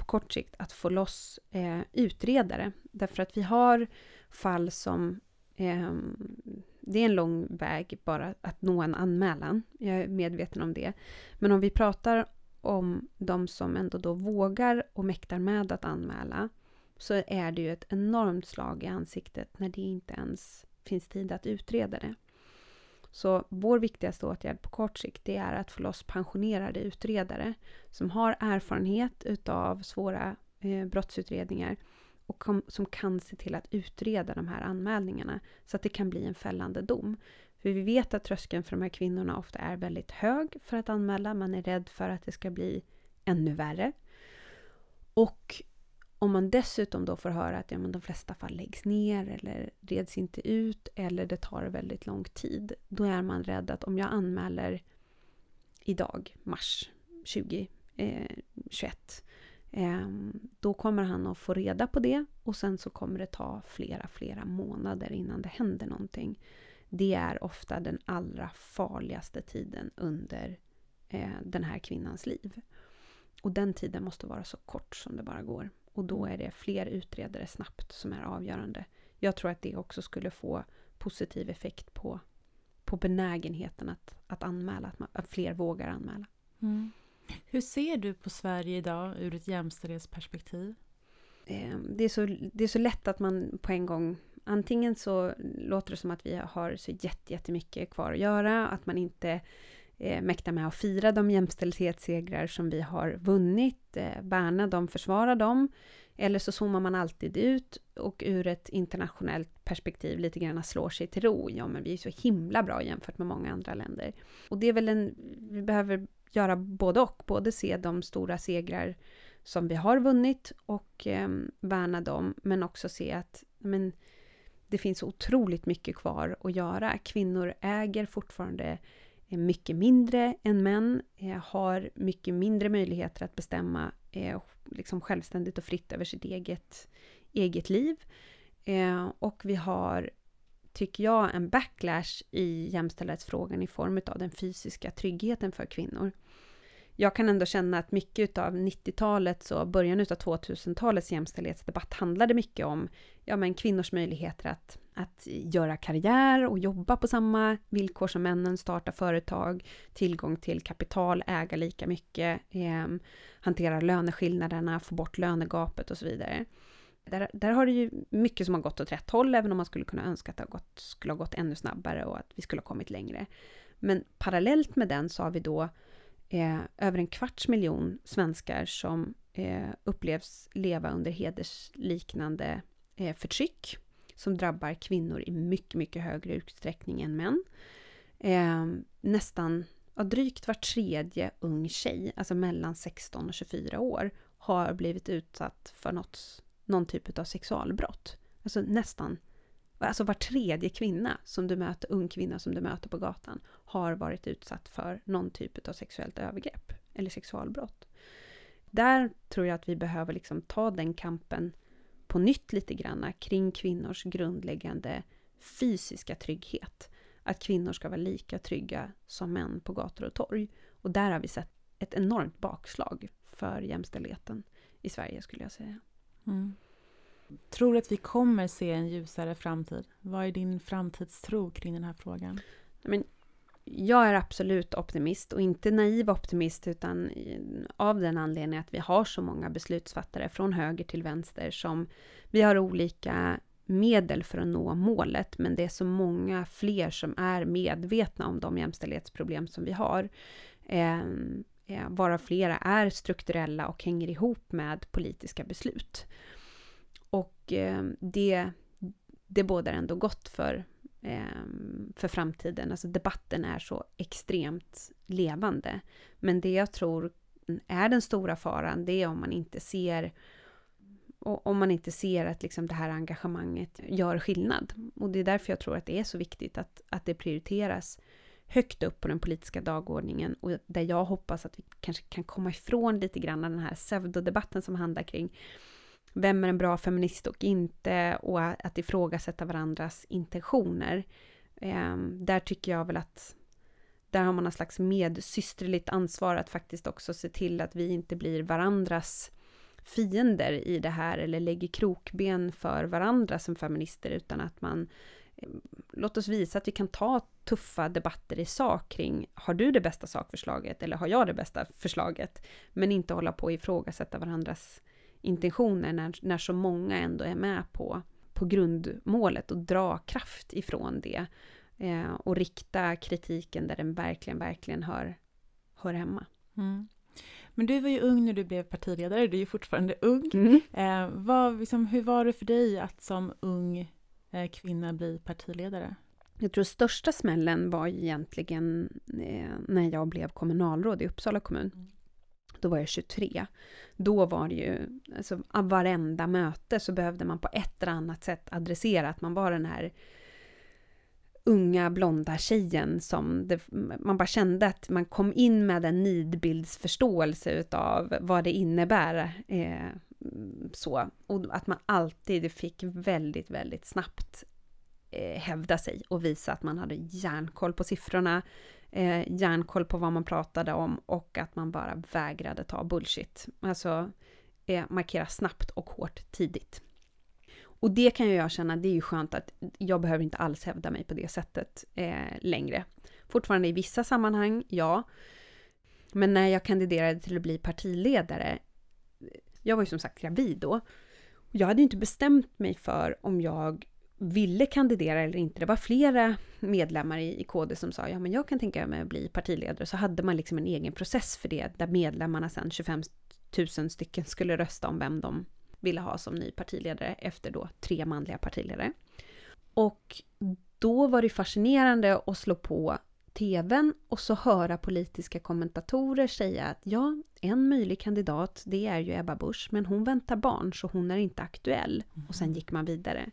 [0.10, 2.72] kort sikt att få loss eh, utredare.
[2.92, 3.88] Därför att vi har
[4.30, 5.20] fall som
[5.60, 5.92] Eh,
[6.82, 9.64] det är en lång väg bara att nå en anmälan.
[9.80, 10.94] Jag är medveten om det.
[11.40, 12.26] Men om vi pratar
[12.62, 16.50] om de som ändå då vågar och mäktar med att anmäla
[16.98, 21.32] så är det ju ett enormt slag i ansiktet när det inte ens finns tid
[21.32, 22.16] att utreda det.
[23.12, 27.54] Så vår viktigaste åtgärd på kort sikt det är att få loss pensionerade utredare
[27.90, 31.78] som har erfarenhet utav svåra eh, brottsutredningar
[32.26, 36.10] och kom, som kan se till att utreda de här anmälningarna så att det kan
[36.10, 37.18] bli en fällande dom.
[37.62, 40.90] För vi vet att tröskeln för de här kvinnorna ofta är väldigt hög för att
[40.90, 41.34] anmäla.
[41.34, 42.84] Man är rädd för att det ska bli
[43.26, 43.92] ännu värre.
[45.14, 45.64] Och
[46.20, 49.70] om man dessutom då får höra att ja, men de flesta fall läggs ner eller
[49.82, 52.74] reds inte ut eller det tar väldigt lång tid.
[52.88, 54.84] Då är man rädd att om jag anmäler
[55.82, 56.90] idag, mars
[57.34, 58.28] 2021, eh,
[59.72, 63.62] ehm, då kommer han att få reda på det och sen så kommer det ta
[63.68, 66.40] flera, flera månader innan det händer någonting.
[66.90, 70.60] Det är ofta den allra farligaste tiden under
[71.10, 72.62] eh, den här kvinnans liv.
[73.42, 75.70] Och den tiden måste vara så kort som det bara går.
[75.94, 78.86] Och då är det fler utredare snabbt som är avgörande.
[79.20, 80.64] Jag tror att det också skulle få
[80.98, 82.20] positiv effekt på,
[82.86, 86.26] på benägenheten att, att anmäla, att, man, att fler vågar anmäla.
[86.62, 86.92] Mm.
[87.46, 90.76] Hur ser du på Sverige idag ur ett jämställdhetsperspektiv?
[91.46, 94.18] Ehm, det är, så, det är så lätt att man på en gång
[94.50, 96.92] Antingen så låter det som att vi har så
[97.28, 99.42] jättemycket kvar att göra, att man inte
[100.00, 105.70] eh, med att fira de jämställdhetssegrar som vi har vunnit, eh, värna dem, försvara dem.
[106.18, 111.08] Eller så zoomar man alltid ut och ur ett internationellt perspektiv lite grann slår sig
[111.08, 111.50] till ro.
[111.50, 114.14] Ja, men vi är så himla bra jämfört med många andra länder.
[114.50, 115.16] Och det är väl en...
[115.52, 117.24] Vi behöver göra både och.
[117.26, 118.96] Både se de stora segrar
[119.44, 123.92] som vi har vunnit och eh, värna dem, men också se att men,
[124.68, 126.98] det finns otroligt mycket kvar att göra.
[126.98, 128.78] Kvinnor äger fortfarande
[129.38, 135.64] mycket mindre än män, eh, har mycket mindre möjligheter att bestämma eh, liksom självständigt och
[135.64, 136.88] fritt över sitt eget,
[137.32, 137.96] eget liv.
[138.66, 140.10] Eh, och vi har,
[140.74, 146.12] tycker jag, en backlash i jämställdhetsfrågan i form av den fysiska tryggheten för kvinnor
[147.02, 152.66] jag kan ändå känna att mycket av 90-talets och början av 2000-talets jämställdhetsdebatt handlade mycket
[152.66, 152.90] om
[153.26, 158.58] ja, men kvinnors möjligheter att, att göra karriär och jobba på samma villkor som männen,
[158.58, 162.88] starta företag, tillgång till kapital, äga lika mycket, eh,
[163.42, 166.46] hantera löneskillnaderna, få bort lönegapet och så vidare.
[167.06, 169.66] Där, där har det ju mycket som har gått åt rätt håll, även om man
[169.66, 172.42] skulle kunna önska att det har gått, skulle ha gått ännu snabbare och att vi
[172.42, 173.26] skulle ha kommit längre.
[173.80, 175.70] Men parallellt med den så har vi då
[176.30, 182.62] eh, över en kvarts miljon svenskar som eh, upplevs leva under hedersliknande
[182.96, 183.78] eh, förtryck
[184.20, 187.44] som drabbar kvinnor i mycket, mycket högre utsträckning än män.
[188.20, 188.66] Eh,
[189.02, 189.64] nästan
[189.96, 195.74] ja, drygt var tredje ung tjej, alltså mellan 16 och 24 år, har blivit utsatt
[195.76, 198.18] för något, någon typ av sexualbrott.
[198.44, 199.18] Alltså nästan
[199.78, 203.94] Alltså var tredje kvinna som du möter, ung kvinna som du möter på gatan, har
[203.94, 207.88] varit utsatt för någon typ av sexuellt övergrepp eller sexualbrott.
[208.66, 211.54] Där tror jag att vi behöver liksom ta den kampen
[212.10, 215.04] på nytt lite grann kring kvinnors grundläggande
[215.40, 216.90] fysiska trygghet.
[217.24, 220.48] Att kvinnor ska vara lika trygga som män på gator och torg.
[220.82, 224.44] Och där har vi sett ett enormt bakslag för jämställdheten
[224.82, 225.80] i Sverige skulle jag säga.
[226.28, 226.56] Mm.
[227.50, 229.88] Tror du att vi kommer se en ljusare framtid?
[230.00, 232.40] Vad är din framtidstro kring den här frågan?
[232.82, 233.04] Men
[233.72, 237.12] jag är absolut optimist och inte naiv optimist utan
[237.78, 241.88] av den anledningen att vi har så många beslutsfattare från höger till vänster som
[242.32, 247.14] vi har olika medel för att nå målet men det är så många fler som
[247.18, 250.10] är medvetna om de jämställdhetsproblem som vi har.
[250.68, 256.06] Ehm, eh, varav flera är strukturella och hänger ihop med politiska beslut.
[257.10, 258.52] Och eh, det,
[259.28, 260.64] det bådar ändå gott för,
[261.02, 262.72] Ehm, för framtiden.
[262.72, 265.80] Alltså debatten är så extremt levande.
[266.20, 267.12] Men det jag tror
[267.68, 270.14] är den stora faran, det är om man inte ser
[271.22, 274.74] om man inte ser att liksom det här engagemanget gör skillnad.
[274.96, 278.00] Och det är därför jag tror att det är så viktigt att, att det prioriteras
[278.48, 282.50] högt upp på den politiska dagordningen och där jag hoppas att vi kanske kan komma
[282.50, 285.38] ifrån lite grann av den här pseudodebatten som handlar kring
[286.14, 291.04] vem är en bra feminist och inte och att ifrågasätta varandras intentioner.
[291.62, 293.36] Eh, där tycker jag väl att
[294.10, 298.16] där har man någon slags medsysterligt ansvar att faktiskt också se till att vi inte
[298.16, 299.32] blir varandras
[299.84, 304.88] fiender i det här eller lägger krokben för varandra som feminister utan att man
[305.36, 309.72] ehm, låt oss visa att vi kan ta tuffa debatter i sak kring har du
[309.72, 312.46] det bästa sakförslaget eller har jag det bästa förslaget?
[312.74, 314.82] Men inte hålla på och ifrågasätta varandras
[315.22, 318.02] intentioner när, när så många ändå är med på,
[318.34, 321.26] på grundmålet och dra kraft ifrån det
[321.78, 325.18] eh, och rikta kritiken där den verkligen, verkligen hör,
[325.76, 326.26] hör hemma.
[326.58, 326.88] Mm.
[327.56, 330.30] Men du var ju ung när du blev partiledare, du är ju fortfarande ung.
[330.34, 330.62] Mm.
[330.74, 333.92] Eh, vad, liksom, hur var det för dig att som ung
[334.32, 335.96] eh, kvinna bli partiledare?
[336.40, 338.90] Jag tror största smällen var egentligen
[339.22, 341.72] eh, när jag blev kommunalråd i Uppsala kommun.
[341.76, 341.88] Mm.
[342.62, 343.46] Då var jag 23.
[343.98, 348.24] Då var det ju, alltså av varenda möte så behövde man på ett eller annat
[348.24, 349.94] sätt adressera att man var den här
[351.44, 353.60] unga blonda tjejen som det,
[354.00, 359.32] man bara kände att man kom in med en nidbildsförståelse utav vad det innebär.
[359.48, 359.90] Eh,
[360.74, 361.10] så.
[361.28, 364.44] Och att man alltid fick väldigt, väldigt snabbt
[365.12, 368.42] eh, hävda sig och visa att man hade järnkoll på siffrorna,
[368.92, 373.48] eh, järnkoll på vad man pratade om och att man bara vägrade ta bullshit.
[373.60, 374.12] Alltså
[374.66, 376.82] eh, markera snabbt och hårt tidigt.
[377.62, 380.92] Och det kan jag känna, det är ju skönt att jag behöver inte alls hävda
[380.92, 382.86] mig på det sättet eh, längre.
[383.30, 385.04] Fortfarande i vissa sammanhang, ja.
[386.14, 388.60] Men när jag kandiderade till att bli partiledare,
[389.64, 390.80] jag var ju som sagt gravid då.
[391.52, 393.86] Jag hade ju inte bestämt mig för om jag
[394.20, 395.60] ville kandidera eller inte.
[395.60, 399.02] Det var flera medlemmar i, i KD som sa ja men jag kan tänka mig
[399.02, 399.86] att bli partiledare.
[399.86, 403.04] Så hade man liksom en egen process för det där medlemmarna sen 25
[403.78, 405.46] 000 stycken skulle rösta om vem de
[405.80, 408.94] ville ha som ny partiledare efter då tre manliga partiledare.
[409.74, 410.24] Och
[410.80, 412.98] då var det fascinerande att slå på
[413.34, 419.14] TVn och så höra politiska kommentatorer säga att ja, en möjlig kandidat det är ju
[419.14, 422.04] Ebba Busch, men hon väntar barn så hon är inte aktuell.
[422.28, 423.30] Och sen gick man vidare.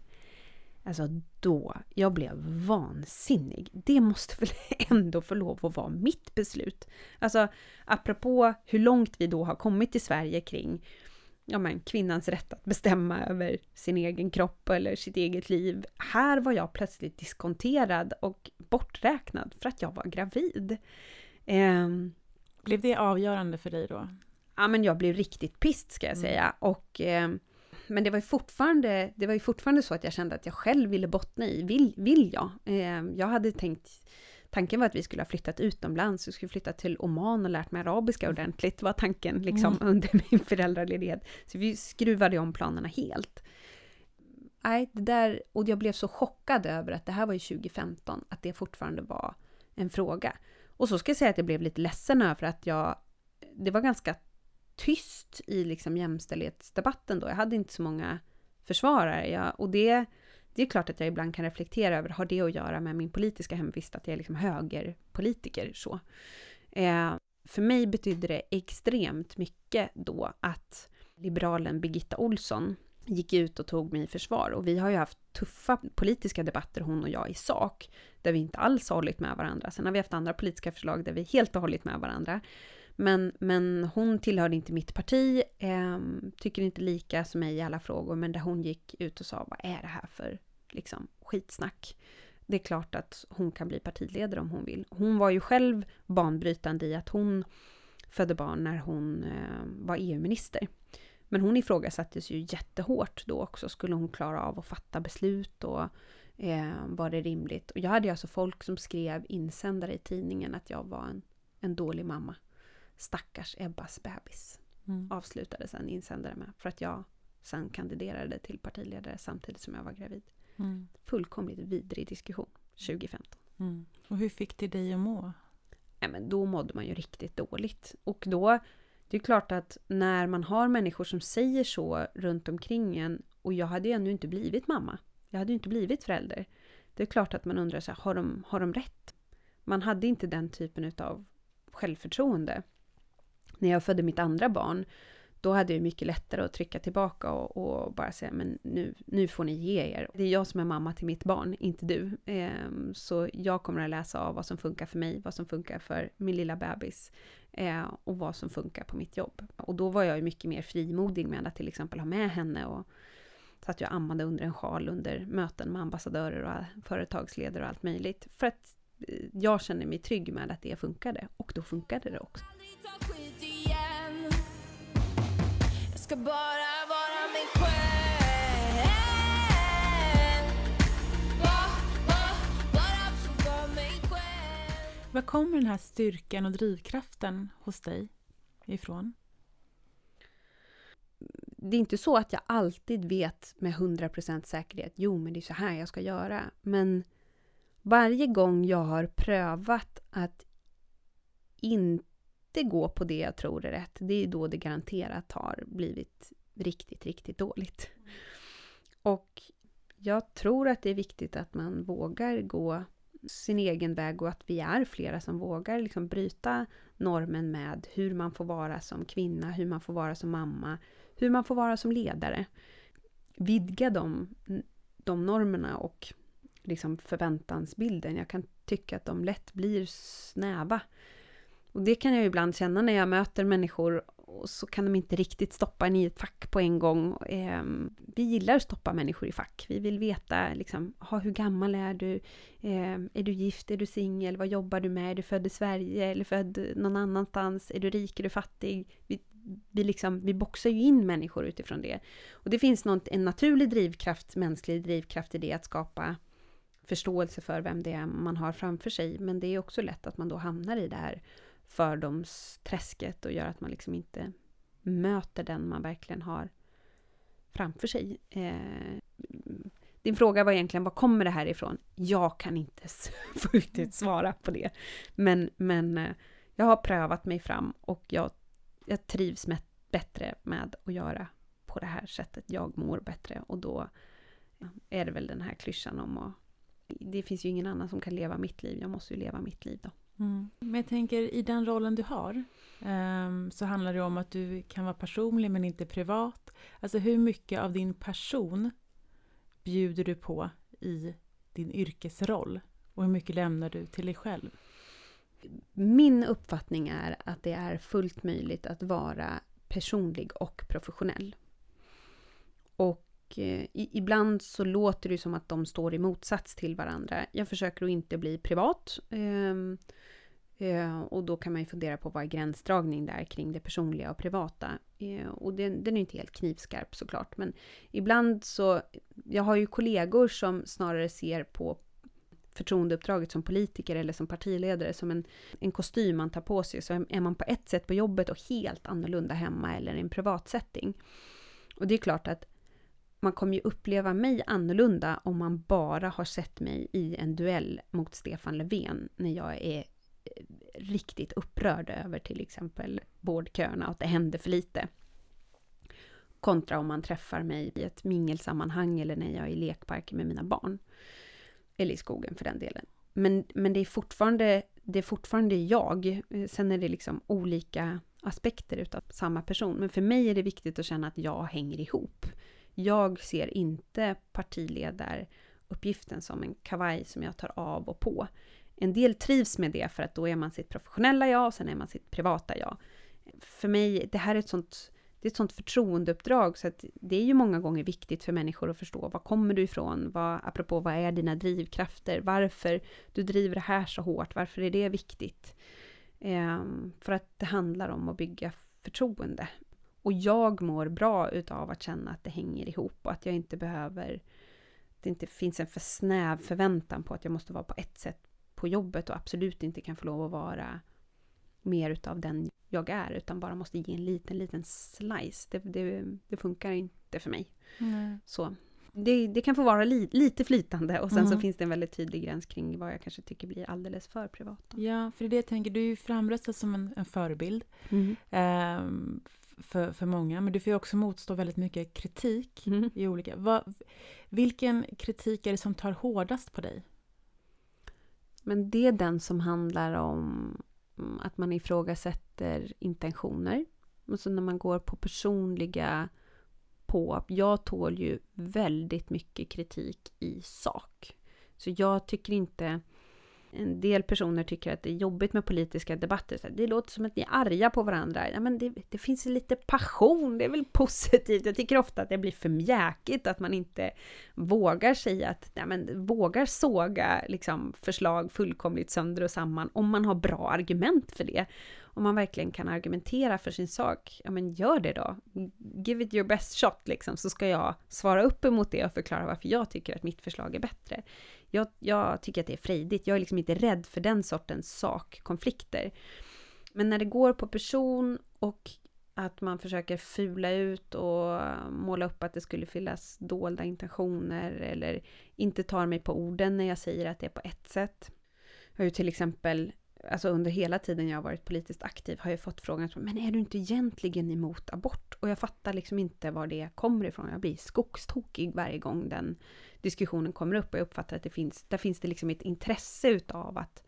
[0.87, 1.09] Alltså
[1.41, 3.69] då, jag blev vansinnig.
[3.73, 4.49] Det måste väl
[4.91, 6.89] ändå få lov att vara mitt beslut.
[7.19, 7.49] Alltså
[7.85, 10.83] apropå hur långt vi då har kommit i Sverige kring
[11.45, 15.87] ja, men, kvinnans rätt att bestämma över sin egen kropp eller sitt eget liv.
[15.99, 20.77] Här var jag plötsligt diskonterad och borträknad för att jag var gravid.
[21.45, 21.89] Eh,
[22.63, 24.09] Blev det avgörande för dig då?
[24.57, 26.55] Ja, men jag blev riktigt pist ska jag säga.
[26.59, 27.29] Och, eh,
[27.89, 30.55] men det var, ju fortfarande, det var ju fortfarande så att jag kände att jag
[30.55, 32.51] själv ville bottna i, vill, vill jag?
[32.65, 33.89] Eh, jag hade tänkt
[34.51, 37.71] Tanken var att vi skulle ha flyttat utomlands, vi skulle flytta till Oman och lärt
[37.71, 39.89] mig arabiska ordentligt, var tanken liksom Mm.
[39.89, 41.25] under min föräldraledighet.
[41.47, 43.43] Så vi skruvade om planerna helt.
[44.65, 48.25] Nej, det där, och jag blev så chockad över att det här var ju 2015,
[48.29, 49.35] att det fortfarande var
[49.75, 50.37] en fråga.
[50.77, 52.99] Och så ska jag säga att jag blev lite ledsen över att jag,
[53.55, 54.15] det var ganska
[54.77, 57.29] tyst i liksom jämställdhetsdebatten då.
[57.29, 58.19] Jag hade inte så många
[58.65, 59.31] försvarare.
[59.31, 60.05] Jag, och det,
[60.55, 63.11] det är klart att jag ibland kan reflektera över, har det att göra med min
[63.11, 66.01] politiska hemvist, att jag är liksom högerpolitiker så.
[66.71, 73.67] Eh, för mig betydde det extremt mycket då att liberalen Birgitta Olsson gick ut och
[73.67, 74.51] tog mig i försvar.
[74.51, 77.91] Och vi har ju haft tuffa politiska debatter, hon och jag, i sak,
[78.23, 79.71] där vi inte alls har hållit med varandra.
[79.71, 82.41] Sen har vi haft andra politiska förslag där vi helt har hållit med varandra.
[82.97, 85.99] Men, men hon tillhörde inte mitt parti, eh,
[86.41, 89.47] tycker inte lika som mig i alla frågor, men där hon gick ut och sa
[89.51, 90.39] vad är det här för
[90.71, 91.97] liksom, skitsnack?
[92.47, 94.85] Det är klart att hon kan bli partiledare om hon vill.
[94.91, 97.45] Hon var ju själv banbrytande i att hon
[98.11, 100.69] födde barn när hon eh, var EU-minister.
[101.29, 103.69] Men hon ifrågasattes ju jättehårt då också.
[103.69, 105.83] Skulle hon klara av att fatta beslut och
[106.37, 107.71] eh, var det rimligt?
[107.71, 111.23] Och jag hade ju alltså folk som skrev insändare i tidningen att jag var en,
[111.61, 112.35] en dålig mamma.
[112.97, 114.61] Stackars Ebbas bebis.
[114.89, 115.13] Mm.
[115.13, 116.53] Avslutade sen insändare med.
[116.59, 117.05] För att jag
[117.43, 120.23] sen kandiderade till partiledare samtidigt som jag var gravid.
[120.57, 120.89] Mm.
[121.05, 122.49] Fullkomligt vidrig diskussion
[122.87, 123.41] 2015.
[123.57, 123.87] Mm.
[124.09, 125.33] Och hur fick det dig att må?
[126.01, 127.95] Nej, men då mådde man ju riktigt dåligt.
[128.05, 128.59] Och då,
[129.09, 133.53] det är klart att när man har människor som säger så runt omkring en, och
[133.53, 134.99] jag hade ju ännu inte blivit mamma.
[135.29, 136.47] Jag hade ju inte blivit förälder.
[136.95, 139.15] Det är klart att man undrar så här, har de, har de rätt?
[139.65, 141.25] Man hade inte den typen av
[141.73, 142.63] självförtroende.
[143.59, 144.85] När jag födde mitt andra barn,
[145.41, 149.29] då hade jag mycket lättare att trycka tillbaka och, och bara säga, men nu, nu
[149.29, 150.09] får ni ge er.
[150.15, 152.11] Det är jag som är mamma till mitt barn, inte du.
[152.27, 155.79] Ehm, så jag kommer att läsa av vad som funkar för mig, vad som funkar
[155.79, 157.13] för min lilla bebis
[157.53, 159.43] eh, och vad som funkar på mitt jobb.
[159.57, 162.67] Och då var jag ju mycket mer frimodig med att till exempel ha med henne
[162.67, 162.87] och
[163.65, 167.83] så att jag ammade under en sjal under möten med ambassadörer och företagsledare och allt
[167.83, 168.29] möjligt.
[168.37, 168.77] För att
[169.09, 171.29] eh, jag känner mig trygg med att det funkade.
[171.37, 172.45] Och då funkade det också.
[185.13, 188.09] Var kommer den här styrkan och drivkraften hos dig
[188.67, 189.15] ifrån?
[191.71, 195.43] det är inte så att jag alltid vet med 100% säkerhet, jo men det är
[195.43, 196.43] så här jag ska göra.
[196.63, 197.05] Men
[197.83, 200.47] varje gång jag har prövat att
[201.61, 202.05] inte
[202.57, 206.33] inte gå på det jag tror är rätt, det är då det garanterat har blivit
[206.55, 207.89] riktigt, riktigt dåligt.
[209.03, 209.43] Och
[209.97, 212.85] jag tror att det är viktigt att man vågar gå
[213.29, 218.15] sin egen väg och att vi är flera som vågar liksom bryta normen med hur
[218.15, 220.79] man får vara som kvinna, hur man får vara som mamma,
[221.17, 222.47] hur man får vara som ledare.
[223.37, 224.35] Vidga de,
[224.97, 226.13] de normerna och
[226.63, 228.17] liksom förväntansbilden.
[228.17, 230.81] Jag kan tycka att de lätt blir snäva.
[231.77, 235.17] Och det kan jag ibland känna när jag möter människor och så kan de inte
[235.17, 237.17] riktigt stoppa en i ett fack på en gång.
[237.17, 237.63] Eh,
[238.17, 239.67] vi gillar att stoppa människor i fack.
[239.69, 242.15] Vi vill veta liksom, hur gammal är du?
[242.61, 243.71] Eh, är du gift?
[243.71, 244.37] Är du singel?
[244.37, 245.11] Vad jobbar du med?
[245.11, 247.73] Är du född i Sverige eller född någon annanstans?
[247.75, 248.21] Är du rik?
[248.21, 248.89] Är du fattig?
[249.07, 249.21] Vi,
[249.71, 252.01] vi, liksom, vi boxar ju in människor utifrån det.
[252.33, 256.17] Och det finns något, en naturlig drivkraft, mänsklig drivkraft i det att skapa
[256.87, 259.19] förståelse för vem det är man har framför sig.
[259.19, 261.23] Men det är också lätt att man då hamnar i det här
[261.67, 264.33] fördomsträsket och gör att man liksom inte
[264.83, 266.49] möter den man verkligen har
[267.53, 268.19] framför sig.
[268.31, 268.99] Eh,
[270.03, 271.79] din fråga var egentligen, var kommer det här ifrån?
[271.95, 272.89] Jag kan inte
[273.37, 274.71] fullt ut svara på det.
[275.15, 276.11] Men, men eh,
[276.55, 278.31] jag har prövat mig fram och jag,
[278.87, 279.59] jag trivs med,
[279.91, 281.27] bättre med att göra
[281.67, 282.45] på det här sättet.
[282.47, 283.89] Jag mår bättre och då
[284.91, 286.33] är det väl den här klyschan om att
[286.87, 289.65] det finns ju ingen annan som kan leva mitt liv, jag måste ju leva mitt
[289.65, 289.91] liv då.
[290.19, 290.51] Mm.
[290.61, 292.45] Men jag tänker i den rollen du har
[292.81, 296.53] um, så handlar det om att du kan vara personlig men inte privat.
[296.81, 298.71] Alltså hur mycket av din person
[299.65, 300.51] bjuder du på
[300.81, 301.15] i
[301.53, 302.61] din yrkesroll?
[302.95, 304.51] Och hur mycket lämnar du till dig själv?
[305.73, 311.37] Min uppfattning är att det är fullt möjligt att vara personlig och professionell.
[312.77, 313.06] Och
[313.39, 317.27] Eh, ibland så låter det som att de står i motsats till varandra.
[317.33, 318.99] Jag försöker att inte bli privat.
[319.11, 319.79] Ehm,
[320.59, 324.11] eh, och då kan man ju fundera på vad är gränsdragning där kring det personliga
[324.11, 324.71] och privata.
[324.99, 327.53] Eh, och den, den är inte helt knivskarp såklart, men
[327.91, 328.81] ibland så...
[329.25, 331.79] Jag har ju kollegor som snarare ser på
[332.57, 335.25] förtroendeuppdraget som politiker eller som partiledare som en,
[335.61, 336.83] en kostym man tar på sig.
[336.83, 340.09] Så är man på ett sätt på jobbet och helt annorlunda hemma eller i en
[340.09, 340.95] privat setting.
[341.77, 342.45] Och det är klart att
[343.21, 347.81] man kommer ju uppleva mig annorlunda om man bara har sett mig i en duell
[347.91, 349.85] mot Stefan Löfven när jag är
[350.25, 350.45] eh,
[350.75, 354.89] riktigt upprörd över till exempel vårdköerna och att det händer för lite.
[356.41, 360.27] Kontra om man träffar mig i ett mingelsammanhang eller när jag är i lekparken med
[360.27, 360.79] mina barn.
[361.77, 362.87] Eller i skogen för den delen.
[363.13, 366.07] Men, men det, är fortfarande, det är fortfarande jag.
[366.31, 369.77] Eh, sen är det liksom olika aspekter utav samma person.
[369.77, 372.27] Men för mig är det viktigt att känna att jag hänger ihop.
[372.79, 378.27] Jag ser inte partiledaruppgiften som en kavaj som jag tar av och på.
[378.77, 381.69] En del trivs med det för att då är man sitt professionella jag och sen
[381.69, 382.77] är man sitt privata jag.
[383.41, 387.17] För mig, det här är ett sånt, det är ett sånt förtroendeuppdrag så att det
[387.17, 390.11] är ju många gånger viktigt för människor att förstå var kommer du ifrån?
[390.11, 392.21] Vad, apropå vad är dina drivkrafter?
[392.21, 392.81] Varför
[393.13, 394.35] du driver det här så hårt?
[394.35, 395.55] Varför är det viktigt?
[396.21, 398.53] Ehm, för att det handlar om att bygga
[398.83, 399.49] förtroende.
[400.07, 403.57] Och jag mår bra utav att känna att det hänger ihop och att jag inte
[403.57, 404.23] behöver
[405.01, 408.29] det inte finns en för snäv förväntan på att jag måste vara på ett sätt
[408.55, 410.81] på jobbet och absolut inte kan få lov att vara
[411.63, 415.49] mer utav den jag är, utan bara måste ge en liten, liten slice.
[415.51, 417.51] Det, det, det funkar inte för mig.
[417.79, 418.21] Mm.
[418.25, 418.55] Så
[418.93, 421.33] det, det, kan få vara li, lite flytande och sen mm.
[421.33, 424.29] så finns det en väldigt tydlig gräns kring vad jag kanske tycker blir alldeles för
[424.29, 424.75] privat.
[424.77, 427.65] Ja, för det är det jag tänker, du är ju framröstad som en, en förebild
[427.91, 428.17] mm.
[428.31, 429.21] eh,
[429.57, 432.91] för, för många, men du får ju också motstå väldigt mycket kritik mm.
[432.95, 433.37] i olika...
[433.37, 433.75] Vad,
[434.29, 436.83] vilken kritik är det som tar hårdast på dig?
[438.43, 440.57] Men det är den som handlar om
[440.99, 443.65] mm, att man ifrågasätter intentioner.
[444.11, 446.09] Alltså när man går på personliga
[446.87, 447.25] på.
[447.29, 451.17] Jag tål ju väldigt mycket kritik i sak.
[451.57, 452.81] Så jag tycker inte
[453.53, 456.51] en del personer tycker att det är jobbigt med politiska debatter.
[456.51, 458.31] det låter som att ni är arga på varandra.
[458.31, 461.47] Ja, men det, det finns lite passion, det är väl positivt.
[461.47, 463.91] Jag tycker ofta att det blir för mjäkigt, att man inte
[464.35, 470.05] vågar säga att, ja, men vågar såga liksom, förslag fullkomligt sönder och samman, om man
[470.05, 471.47] har bra argument för det.
[471.83, 475.17] om man verkligen kan argumentera för sin sak, ja men gör det då.
[475.85, 479.27] Give it your best shot liksom, så ska jag svara upp emot det och förklara
[479.27, 481.03] varför jag tycker att mitt förslag är bättre.
[481.51, 484.79] Jag, jag tycker att det är frejdigt, jag är liksom inte rädd för den sortens
[484.79, 485.91] sakkonflikter.
[486.73, 488.71] Men när det går på person och
[489.19, 491.41] att man försöker fula ut och
[491.71, 495.03] måla upp att det skulle finnas dolda intentioner eller
[495.37, 498.11] inte tar mig på orden när jag säger att det är på ett sätt.
[498.73, 499.73] Jag har ju till exempel,
[500.11, 503.31] alltså under hela tiden jag har varit politiskt aktiv har jag fått frågan men är
[503.31, 505.15] du inte egentligen emot abort?
[505.21, 507.29] Och jag fattar liksom inte var det kommer ifrån.
[507.33, 509.37] Jag blir skogstokig varje gång den
[509.87, 513.09] diskussionen kommer upp och jag uppfattar att det finns, där finns det liksom ett intresse
[513.09, 513.83] utav att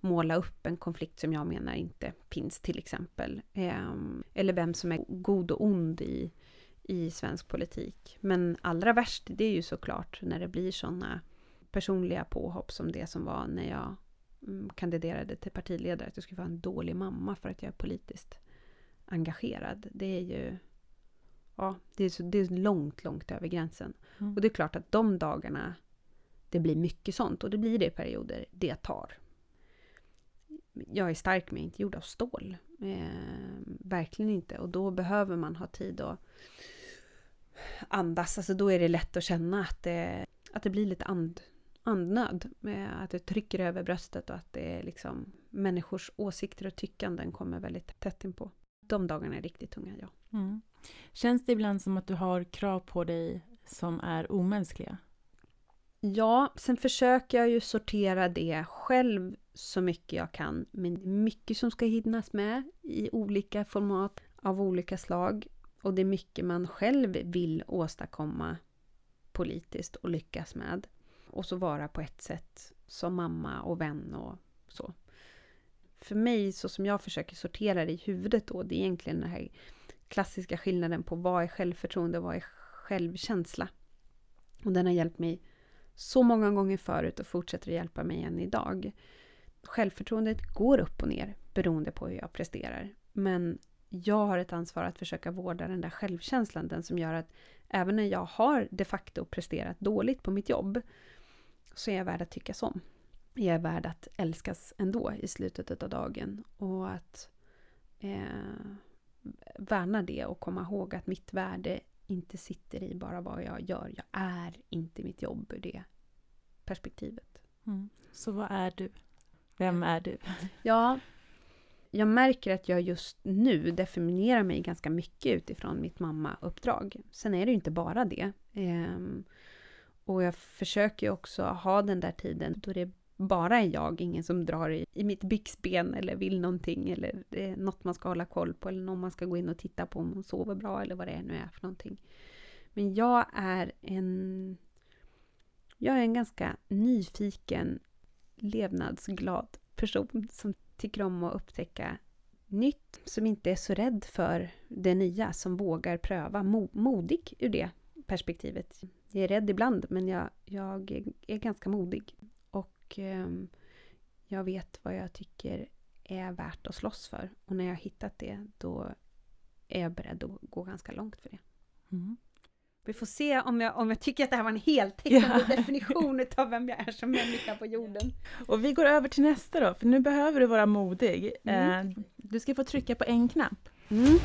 [0.00, 3.42] måla upp en konflikt som jag menar inte finns till exempel.
[3.52, 6.32] Ehm, eller vem som är god och ond i,
[6.82, 8.18] i svensk politik.
[8.20, 11.20] Men allra värst, det är ju såklart när det blir sådana
[11.70, 13.96] personliga påhopp som det som var när jag
[14.46, 16.08] mm, kandiderade till partiledare.
[16.08, 18.38] Att jag skulle vara en dålig mamma för att jag är politiskt
[19.06, 19.86] engagerad.
[19.92, 20.56] Det är ju
[21.60, 23.92] ja, det är, så, det är långt, långt över gränsen.
[24.18, 24.34] Mm.
[24.34, 25.74] Och det är klart att de dagarna
[26.50, 28.44] det blir mycket sånt och det blir det i perioder.
[28.50, 29.16] Det tar
[30.72, 32.56] jag är stark men inte gjord av stål.
[32.80, 33.06] Eh,
[33.80, 34.58] verkligen inte.
[34.58, 36.18] Och då behöver man ha tid att
[37.88, 38.38] andas.
[38.38, 41.40] Alltså då är det lätt att känna att det, att det blir lite and,
[41.82, 42.50] andnöd.
[42.66, 47.32] Eh, att det trycker över bröstet och att det är liksom människors åsikter och tyckanden
[47.32, 48.50] kommer väldigt tätt inpå.
[48.80, 50.08] De dagarna är riktigt tunga, ja.
[50.32, 50.60] Mm.
[51.12, 54.98] Känns det ibland som att du har krav på dig som är omänskliga?
[56.00, 60.66] Ja, sen försöker jag ju sortera det själv så mycket jag kan.
[60.70, 65.46] Men det är mycket som ska hinnas med i olika format av olika slag.
[65.82, 68.56] Och det är mycket man själv vill åstadkomma
[69.32, 70.86] politiskt och lyckas med.
[71.26, 74.94] Och så vara på ett sätt som mamma och vän och så.
[75.98, 79.26] För mig, så som jag försöker sortera det i huvudet då, det är egentligen det
[79.26, 79.48] här
[80.10, 83.68] klassiska skillnaden på vad är självförtroende och vad är självkänsla.
[84.64, 85.42] Och den har hjälpt mig
[85.94, 88.92] så många gånger förut och fortsätter att hjälpa mig än idag.
[89.62, 92.94] Självförtroendet går upp och ner beroende på hur jag presterar.
[93.12, 93.58] Men
[93.88, 97.32] jag har ett ansvar att försöka vårda den där självkänslan, den som gör att
[97.68, 100.80] även när jag har de facto presterat dåligt på mitt jobb
[101.74, 102.80] så är jag värd att tyckas om.
[103.34, 107.28] Jag är värd att älskas ändå i slutet av dagen och att
[108.00, 108.20] eh,
[109.58, 113.92] värna det och komma ihåg att mitt värde inte sitter i bara vad jag gör.
[113.96, 115.82] Jag är inte mitt jobb ur det
[116.64, 117.38] perspektivet.
[117.66, 117.88] Mm.
[118.12, 118.88] Så vad är du?
[119.56, 120.16] Vem är du?
[120.62, 120.98] Ja,
[121.90, 126.96] jag märker att jag just nu definierar mig ganska mycket utifrån mitt mammauppdrag.
[127.10, 128.32] Sen är det ju inte bara det.
[128.52, 129.24] Ehm,
[130.04, 132.90] och jag försöker ju också ha den där tiden då det
[133.26, 137.50] bara är jag, ingen som drar i, i mitt byxben eller vill någonting eller det
[137.50, 139.86] är något man ska hålla koll på eller någon man ska gå in och titta
[139.86, 141.96] på om hon sover bra eller vad det nu är för någonting.
[142.72, 144.56] Men jag är en...
[145.78, 147.78] Jag är en ganska nyfiken,
[148.36, 151.98] levnadsglad person som tycker om att upptäcka
[152.46, 156.42] nytt, som inte är så rädd för det nya, som vågar pröva,
[156.72, 157.70] modig ur det
[158.06, 158.80] perspektivet.
[159.08, 160.90] Jag är rädd ibland, men jag, jag
[161.26, 162.14] är ganska modig.
[162.90, 163.26] Och eh,
[164.26, 165.68] jag vet vad jag tycker
[166.04, 167.30] är värt att slåss för.
[167.44, 168.94] Och när jag har hittat det, då
[169.68, 171.38] är jag beredd att gå ganska långt för det.
[171.92, 172.16] Mm.
[172.86, 175.56] Vi får se om jag, om jag tycker att det här var en heltäckande ja.
[175.56, 178.12] definition av vem jag är som människa på jorden.
[178.46, 181.32] Och vi går över till nästa då, för nu behöver du vara modig.
[181.44, 181.88] Mm.
[181.88, 183.68] Eh, du ska få trycka på en knapp.
[183.88, 184.18] Mm.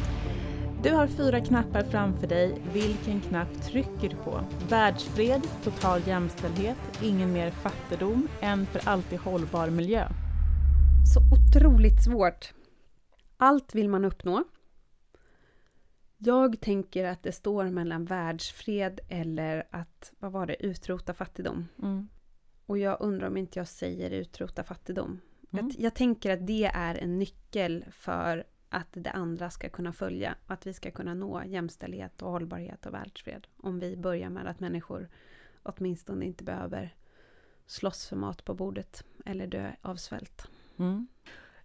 [0.86, 2.62] Du har fyra knappar framför dig.
[2.74, 4.42] Vilken knapp trycker du på?
[4.70, 10.08] Världsfred, total jämställdhet, ingen mer fattigdom, en för alltid hållbar miljö.
[11.14, 12.54] Så otroligt svårt.
[13.38, 14.44] Allt vill man uppnå.
[16.18, 21.68] Jag tänker att det står mellan världsfred eller att, vad var det, utrota fattigdom.
[21.84, 22.08] Mm.
[22.66, 25.22] Och jag undrar om inte jag säger utrota fattigdom.
[25.54, 25.66] Mm.
[25.66, 28.44] Jag, jag, tänker att det är en nyckel för
[28.76, 30.36] att det andra ska kunna följa.
[30.48, 33.48] Att vi ska kunna nå jämställdhet och hållbarhet och världsfred.
[33.58, 35.10] Om vi börjar med att människor
[35.64, 36.96] åtminstone inte behöver
[37.66, 40.48] slåss för mat på bordet eller dö av svält.
[40.80, 41.08] Mm.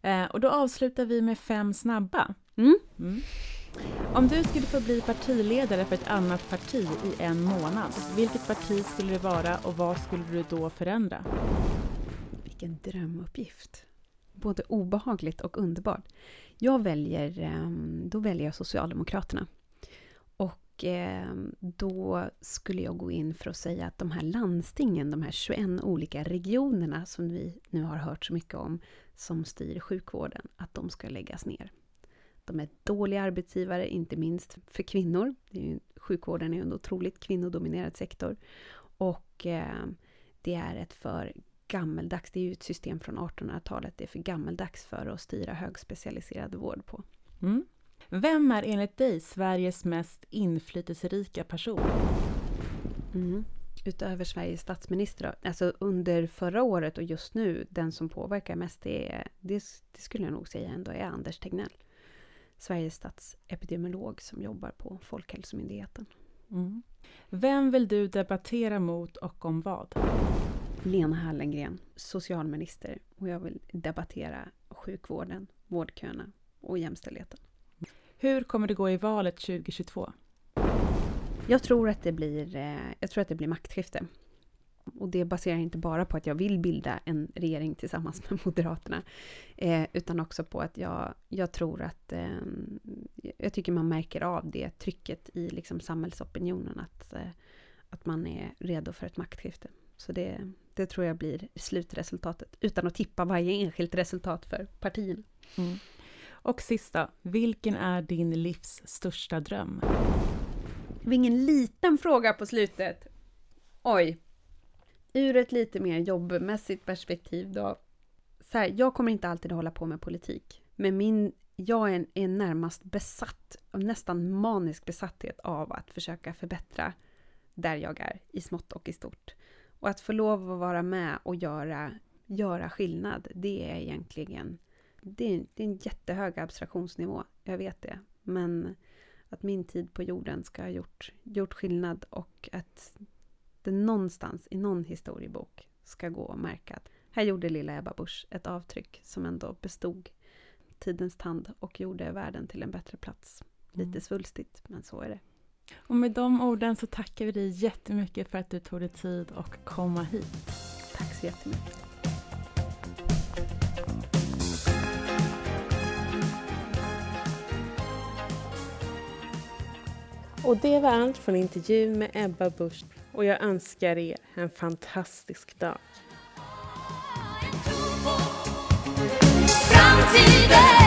[0.02, 2.34] Eh, och då avslutar vi med fem snabba.
[2.56, 2.78] Mm.
[2.98, 3.20] Mm.
[4.14, 8.84] Om du skulle få bli partiledare för ett annat parti i en månad, vilket parti
[8.84, 11.24] skulle det vara och vad skulle du då förändra?
[12.44, 13.89] Vilken drömuppgift!
[14.40, 16.04] Både obehagligt och underbart.
[16.58, 19.46] Jag väljer, ehm, då väljer jag Socialdemokraterna.
[20.36, 25.22] Och ehm, då skulle jag gå in för att säga att de här landstingen, de
[25.22, 28.80] här 21 olika regionerna som vi nu har hört så mycket om,
[29.16, 31.72] som styr sjukvården, att de ska läggas ner.
[32.44, 35.34] De är dåliga arbetsgivare, inte minst för kvinnor.
[35.96, 38.36] Sjukvården är ju en otroligt kvinnodominerad sektor.
[38.98, 39.96] Och ehm,
[40.42, 41.32] det är ett för
[41.70, 45.54] gammeldags, det är ju ett system från 1800-talet, det är för gammeldags för att styra
[45.54, 47.02] högspecialiserad vård på.
[47.42, 47.66] Mm.
[48.08, 51.80] Vem är enligt dig Sveriges mest inflytelserika person?
[53.14, 53.44] Mm.
[53.84, 59.12] Utöver Sveriges statsminister, alltså under förra året och just nu, den som påverkar mest, det,
[59.12, 61.72] är, det, det skulle jag nog säga ändå är Anders Tegnell.
[62.58, 66.06] Sveriges statsepidemiolog som jobbar på Folkhälsomyndigheten.
[66.50, 66.82] Mm.
[67.28, 69.94] Vem vill du debattera mot och om vad?
[70.82, 77.40] Lena Hallengren, socialminister, och jag vill debattera sjukvården, vårdköerna och jämställdheten.
[78.18, 80.12] Hur kommer det gå i valet 2022?
[81.48, 84.06] Jag tror att det blir, eh, jag tror att det blir maktskifte.
[84.84, 89.02] Och det baserar inte bara på att jag vill bilda en regering tillsammans med Moderaterna,
[89.56, 92.12] eh, utan också på att jag, jag tror att...
[92.12, 92.38] Eh,
[93.38, 97.30] jag tycker man märker av det trycket i liksom samhällsopinionen, att, eh,
[97.90, 99.68] att man är redo för ett maktskifte.
[99.96, 105.22] Så det, det tror jag blir slutresultatet, utan att tippa varje enskilt resultat för partierna.
[105.56, 105.76] Mm.
[106.28, 109.80] Och sista, vilken är din livs största dröm?
[111.00, 113.06] Det var ingen liten fråga på slutet.
[113.82, 114.18] Oj.
[115.12, 117.80] Ur ett lite mer jobbmässigt perspektiv då.
[118.40, 120.62] Så här, jag kommer inte alltid att hålla på med politik.
[120.76, 126.92] Men min, jag är, är närmast besatt, nästan manisk besatthet av att försöka förbättra
[127.54, 129.34] där jag är, i smått och i stort.
[129.80, 131.92] Och att få lov att vara med och göra,
[132.26, 134.58] göra skillnad, det är egentligen...
[135.02, 137.98] Det är, det är en jättehög abstraktionsnivå, jag vet det.
[138.22, 138.76] Men
[139.28, 142.98] att min tid på jorden ska ha gjort, gjort skillnad och att
[143.62, 148.26] det någonstans i någon historiebok ska gå att märka att här gjorde lilla Ebba Busch
[148.30, 150.10] ett avtryck som ändå bestod
[150.78, 153.44] tidens tand och gjorde världen till en bättre plats.
[153.72, 154.00] Lite Mm.
[154.00, 155.20] svulstigt, men så är det.
[155.76, 159.32] Och med de orden så tackar vi dig jättemycket för att du tog dig tid
[159.36, 160.46] att komma hit.
[160.96, 161.90] Tack så jättemycket.
[170.44, 175.58] Och det var allt från intervjun med Ebba Busch och jag önskar er en fantastisk
[175.58, 175.78] dag.
[179.70, 180.79] Framtiden